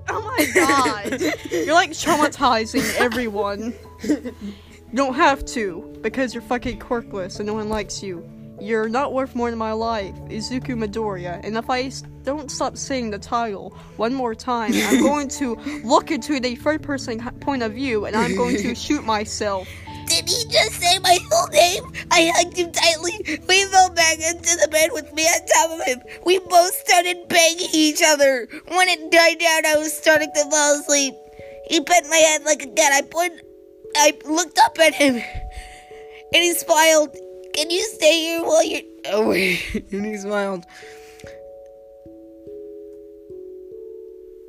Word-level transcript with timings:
oh 0.09 0.23
my 0.23 0.47
god, 0.55 1.21
you're 1.51 1.75
like 1.75 1.91
traumatizing 1.91 2.95
everyone. 2.99 3.75
You 4.03 4.33
don't 4.95 5.15
have 5.15 5.45
to 5.47 5.99
because 6.01 6.33
you're 6.33 6.43
fucking 6.43 6.79
quirkless 6.79 7.39
and 7.39 7.47
no 7.47 7.55
one 7.55 7.69
likes 7.69 8.03
you. 8.03 8.29
You're 8.61 8.89
not 8.89 9.13
worth 9.13 9.35
more 9.35 9.51
than 9.51 9.59
my 9.59 9.73
life, 9.73 10.15
Izuku 10.29 10.75
Midoriya. 10.75 11.41
And 11.45 11.59
if 11.59 11.69
I 11.69 11.91
don't 12.23 12.51
stop 12.51 12.77
saying 12.77 13.11
the 13.11 13.19
title 13.19 13.77
one 13.97 14.15
more 14.15 14.35
time, 14.35 14.73
I'm 14.75 15.03
going 15.03 15.29
to 15.29 15.57
look 15.85 16.11
into 16.11 16.41
the 16.41 16.55
third 16.57 16.83
person 16.83 17.21
point 17.41 17.63
of 17.63 17.73
view 17.73 18.07
and 18.07 18.17
I'm 18.17 18.35
going 18.35 18.57
to 18.57 18.75
shoot 18.75 19.05
myself. 19.05 19.69
Did 20.07 20.29
he 20.29 20.45
just 20.51 20.81
say 20.81 20.99
my 21.01 21.19
full 21.31 21.49
name? 21.49 21.83
I 22.11 22.31
hugged 22.35 22.57
him 22.57 22.73
tightly. 22.73 23.39
We 23.49 23.65
fell 23.67 23.91
back 23.91 24.19
into 24.19 24.57
the 24.57 24.69
bed 24.71 24.91
with 24.93 25.13
me 25.13 25.25
on 25.25 25.47
top 25.47 25.79
of 25.79 25.87
him. 25.87 26.01
We 26.25 26.39
both 26.39 26.75
started 26.75 27.29
banging 27.29 27.71
each 27.73 28.03
other. 28.05 28.49
When 28.69 28.89
it 28.89 29.11
died 29.11 29.39
down, 29.39 29.67
I 29.67 29.77
was 29.77 29.93
starting 29.93 30.31
to 30.35 30.51
fall 30.51 30.81
asleep. 30.81 31.15
He 31.69 31.81
pet 31.81 32.05
my 32.09 32.17
head 32.17 32.45
like 32.45 32.63
a 32.63 32.69
cat. 32.69 32.93
I 32.93 33.03
put, 33.03 33.33
I 33.97 34.17
looked 34.25 34.59
up 34.59 34.79
at 34.79 34.95
him, 34.95 35.17
and 35.17 36.43
he 36.43 36.55
smiled. 36.55 37.17
Can 37.55 37.71
you 37.71 37.83
stay 37.83 38.21
here 38.21 38.43
while 38.43 38.65
you're? 38.65 38.83
Oh 39.07 39.31
and 39.33 40.07
he 40.07 40.17
smiled. 40.17 40.65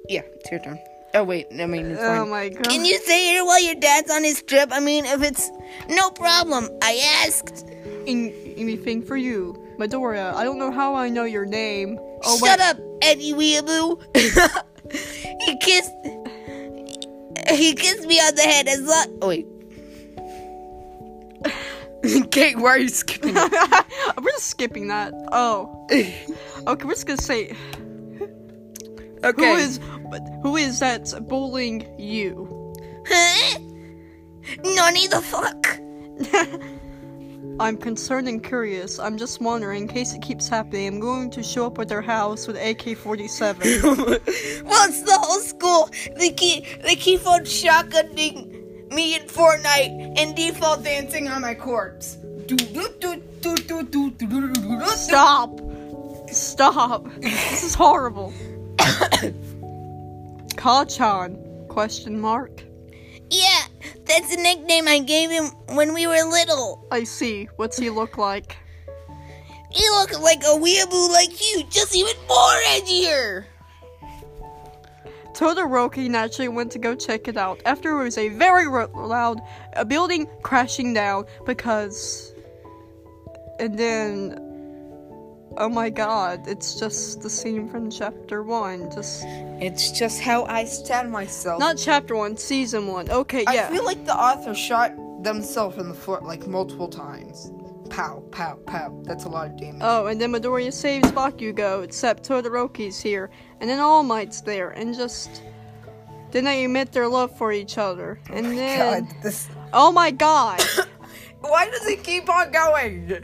Yeah, 0.09 0.21
it's 0.35 0.51
your 0.51 0.59
turn. 0.59 0.79
Oh 1.17 1.23
wait, 1.23 1.47
I 1.59 1.65
mean 1.65 1.87
it's 1.87 1.99
Oh 1.99 2.27
my 2.27 2.49
god. 2.49 2.69
Can 2.69 2.85
you 2.85 2.99
stay 2.99 3.31
here 3.31 3.43
while 3.43 3.59
your 3.59 3.73
dad's 3.73 4.11
on 4.11 4.23
his 4.23 4.43
trip? 4.43 4.69
I 4.71 4.79
mean, 4.79 5.03
if 5.05 5.23
it's 5.23 5.49
no 5.89 6.11
problem. 6.11 6.69
I 6.83 7.23
asked. 7.25 7.65
In- 8.05 8.31
anything 8.55 9.01
for 9.01 9.17
you, 9.17 9.55
Midoriya. 9.79 10.35
I 10.35 10.43
don't 10.43 10.59
know 10.59 10.71
how 10.71 10.93
I 10.93 11.09
know 11.09 11.23
your 11.23 11.45
name. 11.45 11.97
Oh 12.23 12.37
Shut 12.37 12.59
wait. 12.59 12.69
up, 12.69 12.77
Eddie 13.01 13.33
Weeaboo. 13.33 13.99
he 15.41 15.57
kissed. 15.57 15.91
He 17.49 17.73
kissed 17.73 18.07
me 18.07 18.19
on 18.19 18.35
the 18.35 18.43
head 18.43 18.67
as 18.67 18.81
long. 18.81 19.17
Oh 19.23 19.27
wait. 19.29 19.47
Kate, 22.31 22.59
why 22.59 22.69
are 22.69 22.77
you 22.77 22.89
skipping? 22.89 23.33
we're 24.21 24.31
just 24.33 24.51
skipping 24.51 24.89
that. 24.89 25.13
Oh. 25.31 25.87
Okay, 25.89 26.85
we're 26.85 26.93
just 26.93 27.07
gonna 27.07 27.19
say 27.19 27.55
okay. 29.23 29.45
who 29.45 29.55
is 29.55 29.79
but 30.09 30.21
who 30.41 30.55
is 30.55 30.79
that 30.79 31.13
bullying 31.27 31.87
you? 31.97 32.73
Huh? 33.07 33.59
Nani 34.63 35.07
the 35.07 35.21
fuck? 35.21 36.61
I'm 37.59 37.77
concerned 37.77 38.27
and 38.27 38.43
curious. 38.43 38.99
I'm 38.99 39.17
just 39.17 39.41
wondering, 39.41 39.83
in 39.83 39.87
case 39.87 40.13
it 40.13 40.21
keeps 40.21 40.47
happening, 40.47 40.87
I'm 40.87 40.99
going 40.99 41.31
to 41.31 41.41
show 41.41 41.65
up 41.65 41.79
at 41.79 41.87
their 41.87 42.03
house 42.03 42.45
with 42.45 42.55
AK-47. 42.55 44.63
Well, 44.63 44.89
it's 44.89 45.01
the 45.01 45.17
whole 45.17 45.39
school. 45.39 45.89
They 46.17 46.29
keep 46.29 46.65
they 46.83 46.95
keep 46.95 47.25
on 47.25 47.41
shotgunning 47.41 48.91
me 48.91 49.15
in 49.15 49.23
Fortnite 49.23 50.19
and 50.19 50.35
default 50.35 50.83
dancing 50.83 51.27
on 51.27 51.41
my 51.41 51.55
corpse. 51.55 52.17
Stop! 54.95 55.59
Stop! 56.29 57.05
This 57.21 57.63
is 57.63 57.75
horrible. 57.75 58.33
Kachan? 60.57 61.67
Question 61.67 62.19
mark. 62.19 62.63
Yeah, 63.29 63.65
that's 64.05 64.33
a 64.33 64.37
nickname 64.37 64.87
I 64.87 64.99
gave 64.99 65.29
him 65.29 65.45
when 65.75 65.93
we 65.93 66.07
were 66.07 66.23
little. 66.29 66.85
I 66.91 67.03
see. 67.03 67.47
What's 67.57 67.77
he 67.77 67.89
look 67.89 68.17
like? 68.17 68.57
He 69.69 69.87
looked 69.89 70.19
like 70.19 70.41
a 70.43 70.57
weeaboo 70.57 71.09
like 71.11 71.41
you, 71.41 71.63
just 71.69 71.95
even 71.95 72.15
more 72.27 72.57
edgier. 72.69 73.45
Todoroki 75.33 76.09
naturally 76.09 76.47
went 76.47 76.71
to 76.71 76.79
go 76.79 76.95
check 76.95 77.27
it 77.27 77.37
out 77.37 77.61
after 77.65 77.99
it 77.99 78.03
was 78.03 78.17
a 78.17 78.29
very 78.29 78.67
ro- 78.67 78.89
loud 78.95 79.39
a 79.73 79.85
building 79.85 80.27
crashing 80.41 80.95
down 80.95 81.25
because 81.45 82.33
and 83.59 83.77
then 83.77 84.46
oh 85.57 85.69
my 85.69 85.89
god 85.89 86.47
it's 86.47 86.79
just 86.79 87.21
the 87.21 87.29
scene 87.29 87.67
from 87.69 87.89
chapter 87.89 88.43
1 88.43 88.91
just 88.91 89.23
It's 89.59 89.91
just 89.91 90.21
how 90.21 90.45
I 90.45 90.65
stand 90.65 91.11
myself. 91.11 91.59
not 91.59 91.77
chapter 91.77 92.15
1 92.15 92.37
season 92.37 92.87
1 92.87 93.09
okay 93.09 93.43
yeah 93.51 93.67
I 93.67 93.71
feel 93.71 93.83
like 93.85 94.05
the 94.05 94.15
author 94.15 94.53
shot 94.53 94.91
themselves 95.23 95.77
in 95.77 95.89
the 95.89 95.95
foot 95.95 96.23
like 96.23 96.45
multiple 96.47 96.87
times. 96.87 97.51
Pow, 97.89 98.21
pow, 98.31 98.55
pow. 98.67 99.01
That's 99.03 99.23
a 99.25 99.29
lot 99.29 99.47
of 99.47 99.57
damage. 99.57 99.81
oh 99.83 100.05
and 100.07 100.21
then 100.21 100.31
Midoriya 100.31 100.71
saves 100.73 101.09
Bakugo 101.11 101.83
except 101.83 102.27
Todoroki's 102.27 102.99
here 102.99 103.29
and 103.59 103.69
then 103.69 103.79
All 103.79 104.03
Might's 104.03 104.41
there 104.41 104.69
and 104.71 104.93
just 104.95 105.41
then 106.31 106.43
they 106.43 106.65
admit 106.65 106.91
their 106.91 107.07
love 107.07 107.35
for 107.37 107.51
each 107.51 107.77
other 107.77 108.19
oh 108.29 108.33
and 108.33 108.45
then 108.57 109.05
God, 109.05 109.15
this. 109.23 109.47
oh 109.73 109.91
my 109.91 110.11
god 110.11 110.61
Why 111.41 111.69
does 111.69 111.87
it 111.87 112.03
keep 112.03 112.27
on 112.29 112.51
going? 112.51 113.23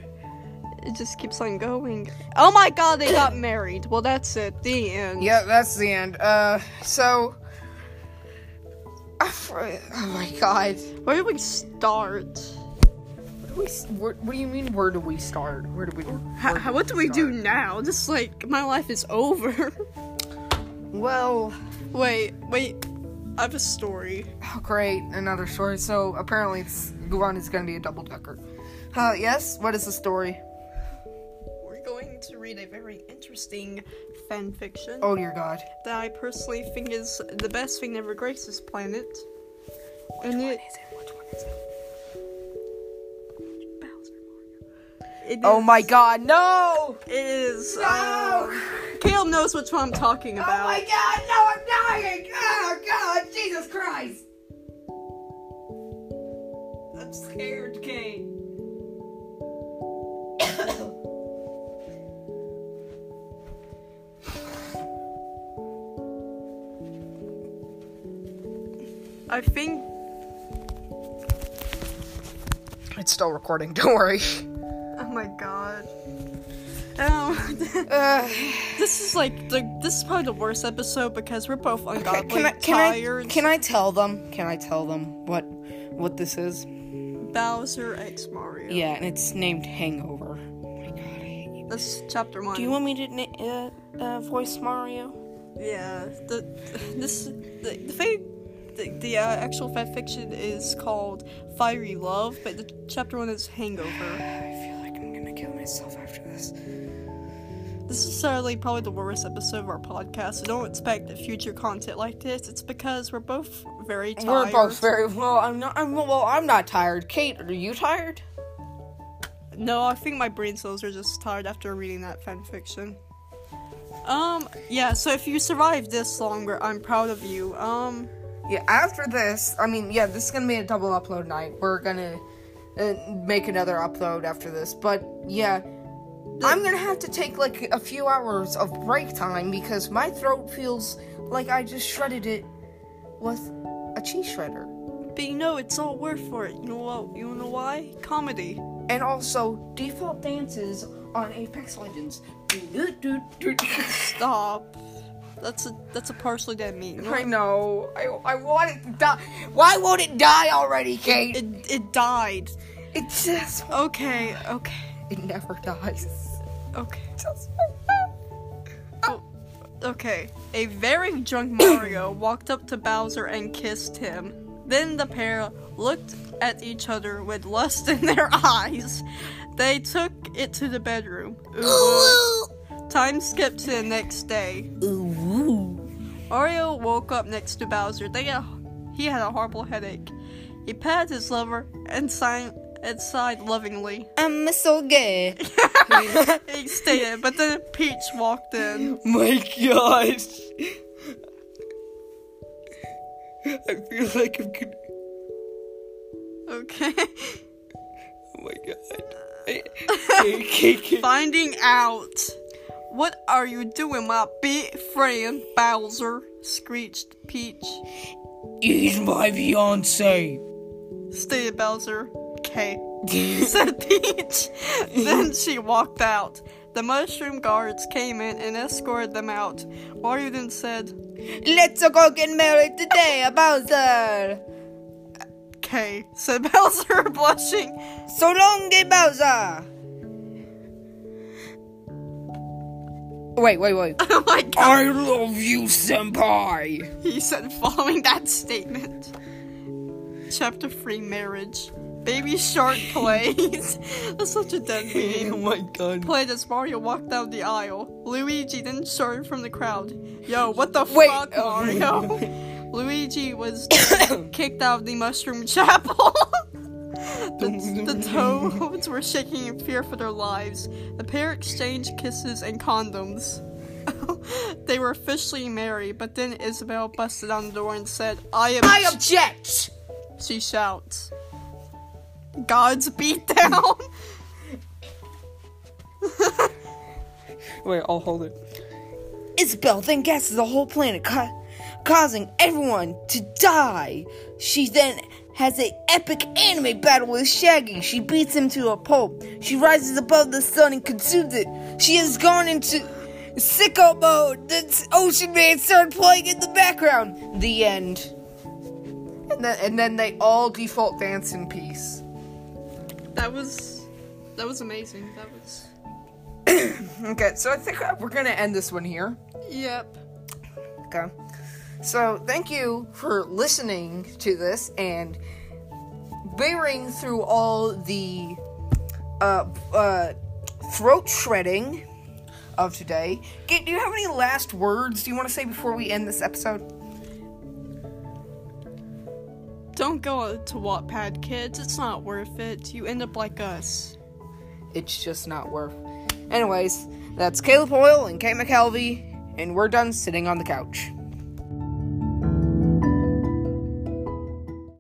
It 0.86 0.96
just 0.96 1.18
keeps 1.18 1.40
on 1.42 1.58
going. 1.58 2.12
Oh 2.36 2.52
my 2.52 2.70
god, 2.70 3.00
they 3.00 3.12
got 3.12 3.36
married. 3.36 3.86
Well, 3.86 4.02
that's 4.02 4.36
it. 4.36 4.62
The 4.64 4.92
end. 4.92 5.24
Yeah, 5.24 5.44
that's 5.44 5.76
the 5.76 5.92
end. 5.92 6.18
Uh, 6.20 6.60
so. 6.82 7.36
Oh 9.22 10.08
my 10.14 10.30
god. 10.40 10.76
Where 11.04 11.16
do 11.16 11.24
we 11.24 11.38
start? 11.38 12.36
Do 12.36 13.54
we, 13.56 13.66
where, 13.98 14.14
what 14.16 14.34
do 14.34 14.38
you 14.38 14.48
mean, 14.48 14.74
where 14.74 14.90
do 14.92 15.00
we 15.00 15.18
start? 15.18 15.66
Where 15.68 15.86
do 15.86 15.96
we. 15.96 16.04
Where 16.04 16.60
how- 16.60 16.74
what 16.74 16.88
do 16.88 16.96
we 16.96 17.06
start? 17.06 17.16
do 17.16 17.32
now? 17.32 17.82
Just 17.82 18.10
like 18.10 18.48
my 18.48 18.64
life 18.64 18.90
is 18.90 19.06
over. 19.10 19.72
Well, 20.92 21.52
wait, 21.92 22.34
wait. 22.50 22.76
I 23.38 23.42
have 23.44 23.56
a 23.56 23.60
story. 23.60 24.26
oh, 24.44 24.60
great. 24.62 25.02
Another 25.12 25.48
story. 25.48 25.80
So, 25.80 26.14
apparently, 26.16 26.62
it's, 26.62 26.92
Guan 27.10 27.36
is 27.36 27.50
gonna 27.50 27.66
be 27.66 27.76
a 27.78 27.80
double 27.80 28.04
decker. 28.04 28.38
Uh, 28.96 29.14
yes? 29.18 29.58
What 29.60 29.74
is 29.74 29.86
the 29.86 29.92
story? 29.92 30.40
To 32.30 32.38
read 32.38 32.58
a 32.58 32.66
very 32.66 33.04
interesting 33.10 33.84
fan 34.30 34.54
fiction 34.54 35.00
Oh, 35.02 35.14
dear 35.16 35.34
God. 35.36 35.60
that 35.84 35.96
I 36.00 36.08
personally 36.10 36.64
think 36.74 36.90
is 36.92 37.22
the 37.34 37.50
best 37.50 37.80
thing 37.82 37.98
ever 37.98 38.14
graced 38.16 38.46
this 38.48 38.62
planet. 38.62 39.06
and 40.24 40.42
it, 40.42 40.54
it? 40.54 40.62
Which 40.98 41.10
one 41.14 41.26
is 41.34 41.44
it? 41.44 41.50
Bowser 43.82 44.14
Mario. 45.02 45.30
It 45.30 45.40
Oh 45.44 45.60
is- 45.60 45.66
my 45.66 45.82
god, 45.82 46.22
no! 46.22 46.98
It 47.08 47.12
is. 47.14 47.76
No! 47.78 48.50
um, 48.52 48.62
Caleb 49.02 49.28
knows 49.28 49.54
which 49.54 49.72
one 49.74 49.82
I'm 49.84 49.92
talking 49.92 50.38
about. 50.40 50.62
Oh 50.62 50.64
my 50.64 50.80
god, 50.80 51.22
no, 51.28 51.48
I'm 51.52 51.66
dying! 52.02 52.28
Oh 52.34 52.78
god, 52.88 53.28
Jesus 53.34 53.68
Christ! 53.68 54.24
I'm 57.02 57.12
scared, 57.14 57.82
Kate. 57.82 58.28
I 69.34 69.42
think 69.42 69.84
It's 73.00 73.12
still 73.12 73.32
recording, 73.32 73.74
don't 73.74 73.96
worry. 73.96 74.20
Oh 75.00 75.10
my 75.12 75.26
god. 75.40 75.88
Uh, 77.00 78.28
this 78.78 79.02
is 79.02 79.16
like 79.16 79.50
the 79.50 79.62
this 79.82 79.98
is 79.98 80.04
probably 80.04 80.26
the 80.26 80.32
worst 80.32 80.64
episode 80.64 81.16
because 81.16 81.50
we're 81.50 81.56
both 81.56 81.88
ungodly 81.88 82.30
can 82.30 82.46
I 82.46 82.52
can 82.52 82.76
tired. 82.78 83.26
I 83.26 83.30
can 83.30 83.46
I 83.48 83.58
tell 83.58 83.92
them? 83.92 84.30
Can 84.30 84.46
I 84.46 84.56
tell 84.58 84.86
them 84.86 85.26
what 85.26 85.44
what 85.44 86.18
this 86.18 86.38
is? 86.38 86.68
Bowser 87.34 87.96
X 87.96 88.28
Mario. 88.32 88.72
Yeah, 88.72 88.94
and 88.94 89.04
it's 89.04 89.34
named 89.34 89.66
Hangover. 89.66 90.38
Oh 90.64 90.78
my 90.78 90.90
god, 90.92 91.00
I 91.00 91.26
hate 91.26 91.50
you. 91.58 91.68
That's 91.68 92.04
chapter 92.08 92.44
one. 92.44 92.56
Do 92.58 92.62
you 92.62 92.70
want 92.70 92.86
me 92.86 92.94
to 92.94 93.08
na- 93.08 93.38
uh, 93.40 93.70
uh, 94.00 94.20
voice 94.20 94.60
Mario? 94.60 95.12
Yeah. 95.60 96.06
The 96.28 96.46
this 96.96 97.26
the 97.26 97.82
the 97.88 97.94
thing. 97.94 98.33
The, 98.76 98.90
the 99.00 99.18
uh, 99.20 99.28
actual 99.28 99.72
fan 99.72 99.94
fiction 99.94 100.34
is 100.34 100.76
called 100.76 101.30
Fiery 101.58 101.96
Love, 101.96 102.38
but 102.44 102.58
the 102.58 102.72
chapter 102.88 103.18
one 103.20 103.30
is 103.30 103.46
Hangover. 103.46 103.88
I 103.90 104.52
feel 104.66 104.80
like 104.80 104.96
I'm 104.96 105.14
gonna 105.14 105.34
kill 105.34 105.54
myself 105.54 105.96
after 105.98 106.24
this. 106.24 106.52
This 107.88 108.06
is 108.06 108.20
certainly 108.20 108.56
probably 108.56 108.82
the 108.82 108.92
worst 108.92 109.26
episode 109.26 109.60
of 109.60 109.70
our 109.70 109.78
podcast, 109.78 110.36
so 110.36 110.46
don't 110.46 110.66
expect 110.66 111.12
future 111.12 111.54
content 111.54 112.00
like 112.00 112.20
this. 112.20 112.50
It's 112.50 112.64
because 112.64 113.12
we're 113.12 113.20
both 113.20 113.64
very 113.86 114.16
tired. 114.16 114.28
We're 114.28 114.52
both 114.52 114.80
very 114.80 115.06
well. 115.06 115.38
I'm 115.38 115.60
not. 115.60 115.78
I'm 115.78 115.92
well. 115.92 116.24
I'm 116.24 116.48
not 116.48 116.66
tired. 116.66 117.08
Kate, 117.08 117.40
are 117.40 117.54
you 117.54 117.76
tired? 117.76 118.22
No, 119.56 119.84
I 119.84 119.94
think 119.94 120.18
my 120.18 120.30
brain 120.30 120.58
cells 120.58 120.84
are 120.84 120.92
just 120.92 121.22
tired 121.22 121.46
after 121.46 121.76
reading 121.76 122.02
that 122.02 122.24
fan 122.24 122.44
fiction. 122.44 122.98
Um, 124.06 124.50
yeah, 124.70 124.94
so 124.94 125.12
if 125.12 125.28
you 125.28 125.40
survived 125.40 125.92
this 125.92 126.20
longer, 126.20 126.62
I'm 126.64 126.82
proud 126.82 127.12
of 127.12 127.24
you. 127.24 127.56
Um, 127.56 128.10
Yeah. 128.50 128.64
After 128.68 129.06
this, 129.10 129.56
I 129.60 129.68
mean, 129.68 129.92
yeah, 129.92 130.06
this 130.06 130.26
is 130.26 130.32
gonna 130.32 130.48
be 130.48 130.56
a 130.56 130.64
double 130.64 130.90
upload 130.90 131.28
night. 131.28 131.54
We're 131.60 131.80
gonna 131.80 132.20
uh, 132.78 132.94
make 133.26 133.48
another 133.48 133.76
upload 133.76 134.24
after 134.24 134.52
this, 134.52 134.74
but 134.74 135.04
yeah. 135.28 135.62
I'm 136.44 136.64
gonna 136.64 136.78
have 136.78 137.00
to 137.00 137.10
take 137.10 137.38
like 137.38 137.70
a 137.72 137.80
few 137.80 138.08
hours 138.08 138.56
of 138.56 138.74
break 138.86 139.14
time 139.14 139.52
because 139.52 139.90
my 139.90 140.10
throat 140.10 140.50
feels 140.50 140.98
like 141.20 141.50
I 141.50 141.64
just 141.64 141.88
shredded 141.88 142.26
it 142.26 142.46
with 143.20 143.40
a 143.96 144.02
cheese 144.02 144.28
shredder. 144.28 144.66
but 145.16 145.24
you 145.24 145.36
know, 145.36 145.58
it's 145.58 145.80
all 145.80 145.96
worth 145.98 146.22
for 146.30 146.46
it. 146.46 146.56
You 146.56 146.70
know 146.70 146.78
what? 146.78 147.16
You 147.16 147.36
know 147.36 147.48
why? 147.48 147.94
Comedy. 148.02 148.60
And 148.90 149.02
also, 149.04 149.56
default 149.76 150.22
dances 150.22 150.86
on 151.16 151.32
Apex 151.34 151.78
Legends. 151.78 152.22
Stop. 153.88 154.76
That's 155.44 155.66
a 155.66 155.76
that's 155.92 156.10
a 156.10 156.14
partially 156.14 156.56
dead 156.56 156.76
meme. 156.76 156.96
You 156.96 157.02
know 157.02 157.14
I 157.14 157.24
know. 157.24 157.90
I, 157.98 158.06
I 158.32 158.36
want 158.36 158.72
it 158.72 158.84
to 158.84 158.92
die. 158.92 159.20
Why 159.54 159.76
won't 159.76 160.02
it 160.02 160.18
die 160.18 160.50
already, 160.52 160.96
Kate? 160.96 161.36
It 161.36 161.70
it 161.70 161.92
died. 161.92 162.50
It 162.94 163.10
just. 163.10 163.70
Okay, 163.70 164.38
okay, 164.48 164.86
It 165.10 165.22
never 165.24 165.60
dies. 165.62 166.08
okay. 166.76 167.02
Just. 167.18 167.50
Oh, 169.04 169.22
okay, 169.84 170.30
a 170.54 170.68
very 170.68 171.20
drunk 171.20 171.52
Mario 171.52 172.12
walked 172.26 172.50
up 172.50 172.66
to 172.68 172.78
Bowser 172.78 173.26
and 173.26 173.54
kissed 173.54 173.98
him. 173.98 174.34
Then 174.66 174.96
the 174.96 175.06
pair 175.06 175.52
looked 175.76 176.16
at 176.40 176.64
each 176.64 176.88
other 176.88 177.22
with 177.22 177.44
lust 177.46 177.90
in 177.94 178.00
their 178.06 178.30
eyes. 178.32 179.04
They 179.58 179.80
took 179.80 180.14
it 180.36 180.54
to 180.54 180.70
the 180.70 180.80
bedroom. 180.80 181.36
Ooh. 181.62 182.48
Time 182.94 183.20
skipped 183.22 183.58
to 183.58 183.72
the 183.72 183.82
next 183.82 184.28
day. 184.28 184.70
Mario 186.30 186.76
woke 186.76 187.12
up 187.12 187.26
next 187.26 187.56
to 187.56 187.66
Bowser. 187.66 188.08
They 188.08 188.26
had, 188.26 188.44
he 188.96 189.06
had 189.08 189.20
a 189.24 189.32
horrible 189.32 189.64
headache. 189.64 190.08
He 190.68 190.76
patted 190.76 191.10
his 191.10 191.32
lover 191.32 191.66
and 191.88 192.12
sighed, 192.12 192.54
and 192.84 193.02
sighed 193.02 193.42
lovingly. 193.42 194.06
I'm 194.16 194.48
so 194.54 194.84
gay. 194.84 195.36
He 196.54 196.68
stated, 196.68 197.24
but 197.24 197.36
then 197.36 197.62
Peach 197.74 197.96
walked 198.14 198.54
in. 198.54 199.00
My 199.04 199.38
gosh. 199.60 200.28
I 203.46 203.76
feel 203.90 204.10
like 204.14 204.40
I'm 204.40 204.52
gonna. 204.52 204.76
Okay. 206.62 206.94
Oh 208.38 208.44
my 208.44 208.54
god. 208.68 208.78
I, 209.48 209.64
I 209.90 210.48
can't 210.50 210.84
get- 210.84 211.02
Finding 211.02 211.56
out. 211.62 212.06
What 212.94 213.24
are 213.28 213.48
you 213.48 213.66
doing, 213.66 214.06
my 214.06 214.28
big 214.44 214.78
friend 214.94 215.42
Bowser? 215.56 216.22
screeched 216.44 217.16
Peach. 217.26 217.66
He's 218.62 219.00
my 219.00 219.32
fiance. 219.32 220.40
Stated 221.10 221.58
Bowser. 221.58 222.12
Okay. 222.38 222.78
said 223.48 223.80
Peach. 223.80 224.50
then 224.96 225.34
she 225.34 225.58
walked 225.58 226.02
out. 226.02 226.40
The 226.76 226.84
mushroom 226.84 227.40
guards 227.40 227.84
came 227.92 228.22
in 228.22 228.38
and 228.38 228.56
escorted 228.56 229.16
them 229.16 229.28
out. 229.28 229.66
Mario 230.00 230.30
then 230.30 230.52
said, 230.52 230.94
Let's 231.48 231.82
go 231.90 232.12
get 232.12 232.30
married 232.30 232.78
today, 232.78 233.24
uh, 233.26 233.32
Bowser. 233.32 234.40
Okay, 235.58 236.06
said 236.14 236.44
Bowser, 236.54 237.10
blushing. 237.10 237.76
So 238.20 238.32
long, 238.32 238.70
eh, 238.72 238.84
Bowser. 238.84 239.73
Wait, 243.36 243.60
wait, 243.60 243.74
wait. 243.74 243.96
Oh 244.10 244.24
my 244.28 244.42
god, 244.44 244.56
I 244.58 244.92
love 244.92 245.36
you, 245.38 245.64
senpai. 245.64 247.02
he 247.04 247.20
said 247.20 247.52
following 247.54 248.02
that 248.04 248.28
statement. 248.28 249.12
Chapter 250.32 250.70
3 250.70 251.02
Marriage. 251.02 251.72
Baby 252.04 252.38
Shark 252.38 252.78
plays. 252.92 253.78
That's 254.18 254.32
such 254.32 254.54
a 254.54 254.60
dead 254.60 254.86
meme. 254.94 255.34
Oh 255.34 255.38
my 255.38 255.60
god. 255.74 256.02
Played 256.06 256.30
as 256.30 256.48
Mario 256.50 256.80
walked 256.80 257.10
down 257.10 257.30
the 257.30 257.44
aisle. 257.44 257.88
Luigi 258.06 258.62
then 258.62 258.86
started 258.86 259.26
from 259.28 259.42
the 259.42 259.50
crowd. 259.50 259.92
Yo, 260.28 260.52
what 260.52 260.74
the 260.74 260.84
Wait, 260.86 261.10
fuck, 261.10 261.34
oh. 261.38 261.66
Mario? 261.66 262.72
Luigi 262.72 263.34
was 263.34 263.68
kicked 264.32 264.62
out 264.62 264.80
of 264.82 264.86
the 264.86 264.96
Mushroom 264.96 265.46
Chapel. 265.46 266.14
the, 267.40 267.84
the 267.86 268.02
toads 268.60 268.88
were 268.88 269.02
shaking 269.02 269.48
in 269.48 269.60
fear 269.60 269.84
for 269.84 269.96
their 269.96 270.12
lives. 270.12 270.70
The 270.98 271.04
pair 271.04 271.34
exchanged 271.34 271.98
kisses 271.98 272.42
and 272.44 272.60
condoms. 272.60 273.42
they 274.66 274.80
were 274.80 274.92
officially 274.92 275.50
married, 275.50 275.98
but 275.98 276.16
then 276.16 276.34
Isabelle 276.34 276.88
busted 276.88 277.30
on 277.30 277.48
the 277.48 277.54
door 277.54 277.76
and 277.76 277.88
said, 277.88 278.18
I 278.32 278.52
am. 278.52 278.64
I 278.64 278.90
object. 278.94 279.70
She 280.22 280.40
shouts. 280.40 281.12
God's 282.48 282.90
beatdown. 282.90 283.82
Wait, 287.66 287.84
I'll 287.88 288.00
hold 288.00 288.24
it. 288.24 288.34
Isabelle 289.38 289.82
then 289.82 290.04
gasses 290.04 290.36
the 290.36 290.46
whole 290.46 290.68
planet, 290.68 291.04
ca- 291.04 291.32
causing 291.84 292.30
everyone 292.40 292.96
to 293.10 293.22
die. 293.40 294.06
She 294.40 294.70
then 294.70 295.00
has 295.36 295.58
an 295.60 295.72
epic 295.90 296.26
anime 296.38 296.80
battle 296.80 297.08
with 297.08 297.28
Shaggy. 297.28 297.82
She 297.82 298.00
beats 298.00 298.36
him 298.36 298.50
to 298.50 298.70
a 298.70 298.78
pulp. 298.78 299.24
She 299.42 299.56
rises 299.56 299.98
above 299.98 300.32
the 300.32 300.42
sun 300.42 300.74
and 300.74 300.86
consumes 300.86 301.34
it. 301.34 301.48
She 301.82 301.96
has 301.96 302.18
gone 302.18 302.48
into 302.48 302.80
sicko 303.36 304.00
mode. 304.00 304.48
The 304.50 304.88
Ocean 304.94 305.34
Man 305.34 305.58
started 305.60 305.94
playing 305.94 306.28
in 306.28 306.40
the 306.40 306.48
background. 306.50 307.42
The 307.42 307.66
end. 307.66 308.14
And 309.32 309.44
then, 309.44 309.58
and 309.62 309.80
then 309.80 309.96
they 309.96 310.18
all 310.20 310.50
default 310.50 311.00
dance 311.00 311.34
in 311.34 311.48
peace. 311.50 312.04
that 313.16 313.32
was. 313.32 313.82
That 314.36 314.48
was 314.48 314.62
amazing. 314.62 315.10
That 315.16 315.28
was. 315.32 315.68
Okay, 317.04 317.32
so 317.36 317.52
I 317.52 317.58
think 317.58 317.80
we're 318.00 318.10
gonna 318.10 318.30
end 318.30 318.56
this 318.56 318.72
one 318.72 318.84
here. 318.84 319.18
Yep. 319.50 319.98
Okay. 320.88 321.12
So 321.84 322.18
thank 322.26 322.50
you 322.50 322.88
for 322.94 323.26
listening 323.26 324.06
to 324.20 324.38
this 324.38 324.72
and 324.78 325.18
bearing 326.38 326.90
through 326.90 327.24
all 327.24 327.74
the 327.74 328.38
uh, 329.20 329.46
uh, 329.74 330.14
throat 330.72 331.10
shredding 331.10 331.86
of 332.58 332.74
today. 332.74 333.20
Do 333.48 333.56
you 333.56 333.78
have 333.80 333.92
any 333.92 334.08
last 334.08 334.54
words 334.54 335.04
do 335.04 335.12
you 335.12 335.18
want 335.18 335.28
to 335.28 335.34
say 335.34 335.44
before 335.44 335.76
we 335.76 335.92
end 335.92 336.08
this 336.08 336.22
episode? 336.22 336.62
Don't 339.76 340.02
go 340.02 340.38
to 340.38 340.54
Wattpad, 340.56 341.22
kids. 341.22 341.60
It's 341.60 341.78
not 341.78 342.04
worth 342.04 342.40
it. 342.40 342.74
You 342.74 342.86
end 342.86 343.04
up 343.04 343.18
like 343.18 343.42
us. 343.42 343.98
It's 344.74 345.04
just 345.04 345.28
not 345.28 345.52
worth. 345.52 345.76
Anyways, 346.32 346.88
That's 347.18 347.42
Caleb 347.42 347.70
Hoyle 347.70 348.06
and 348.06 348.20
Kate 348.22 348.36
McKelvey, 348.36 349.38
and 349.38 349.54
we're 349.54 349.68
done 349.68 349.92
sitting 349.92 350.28
on 350.28 350.38
the 350.38 350.44
couch. 350.44 350.92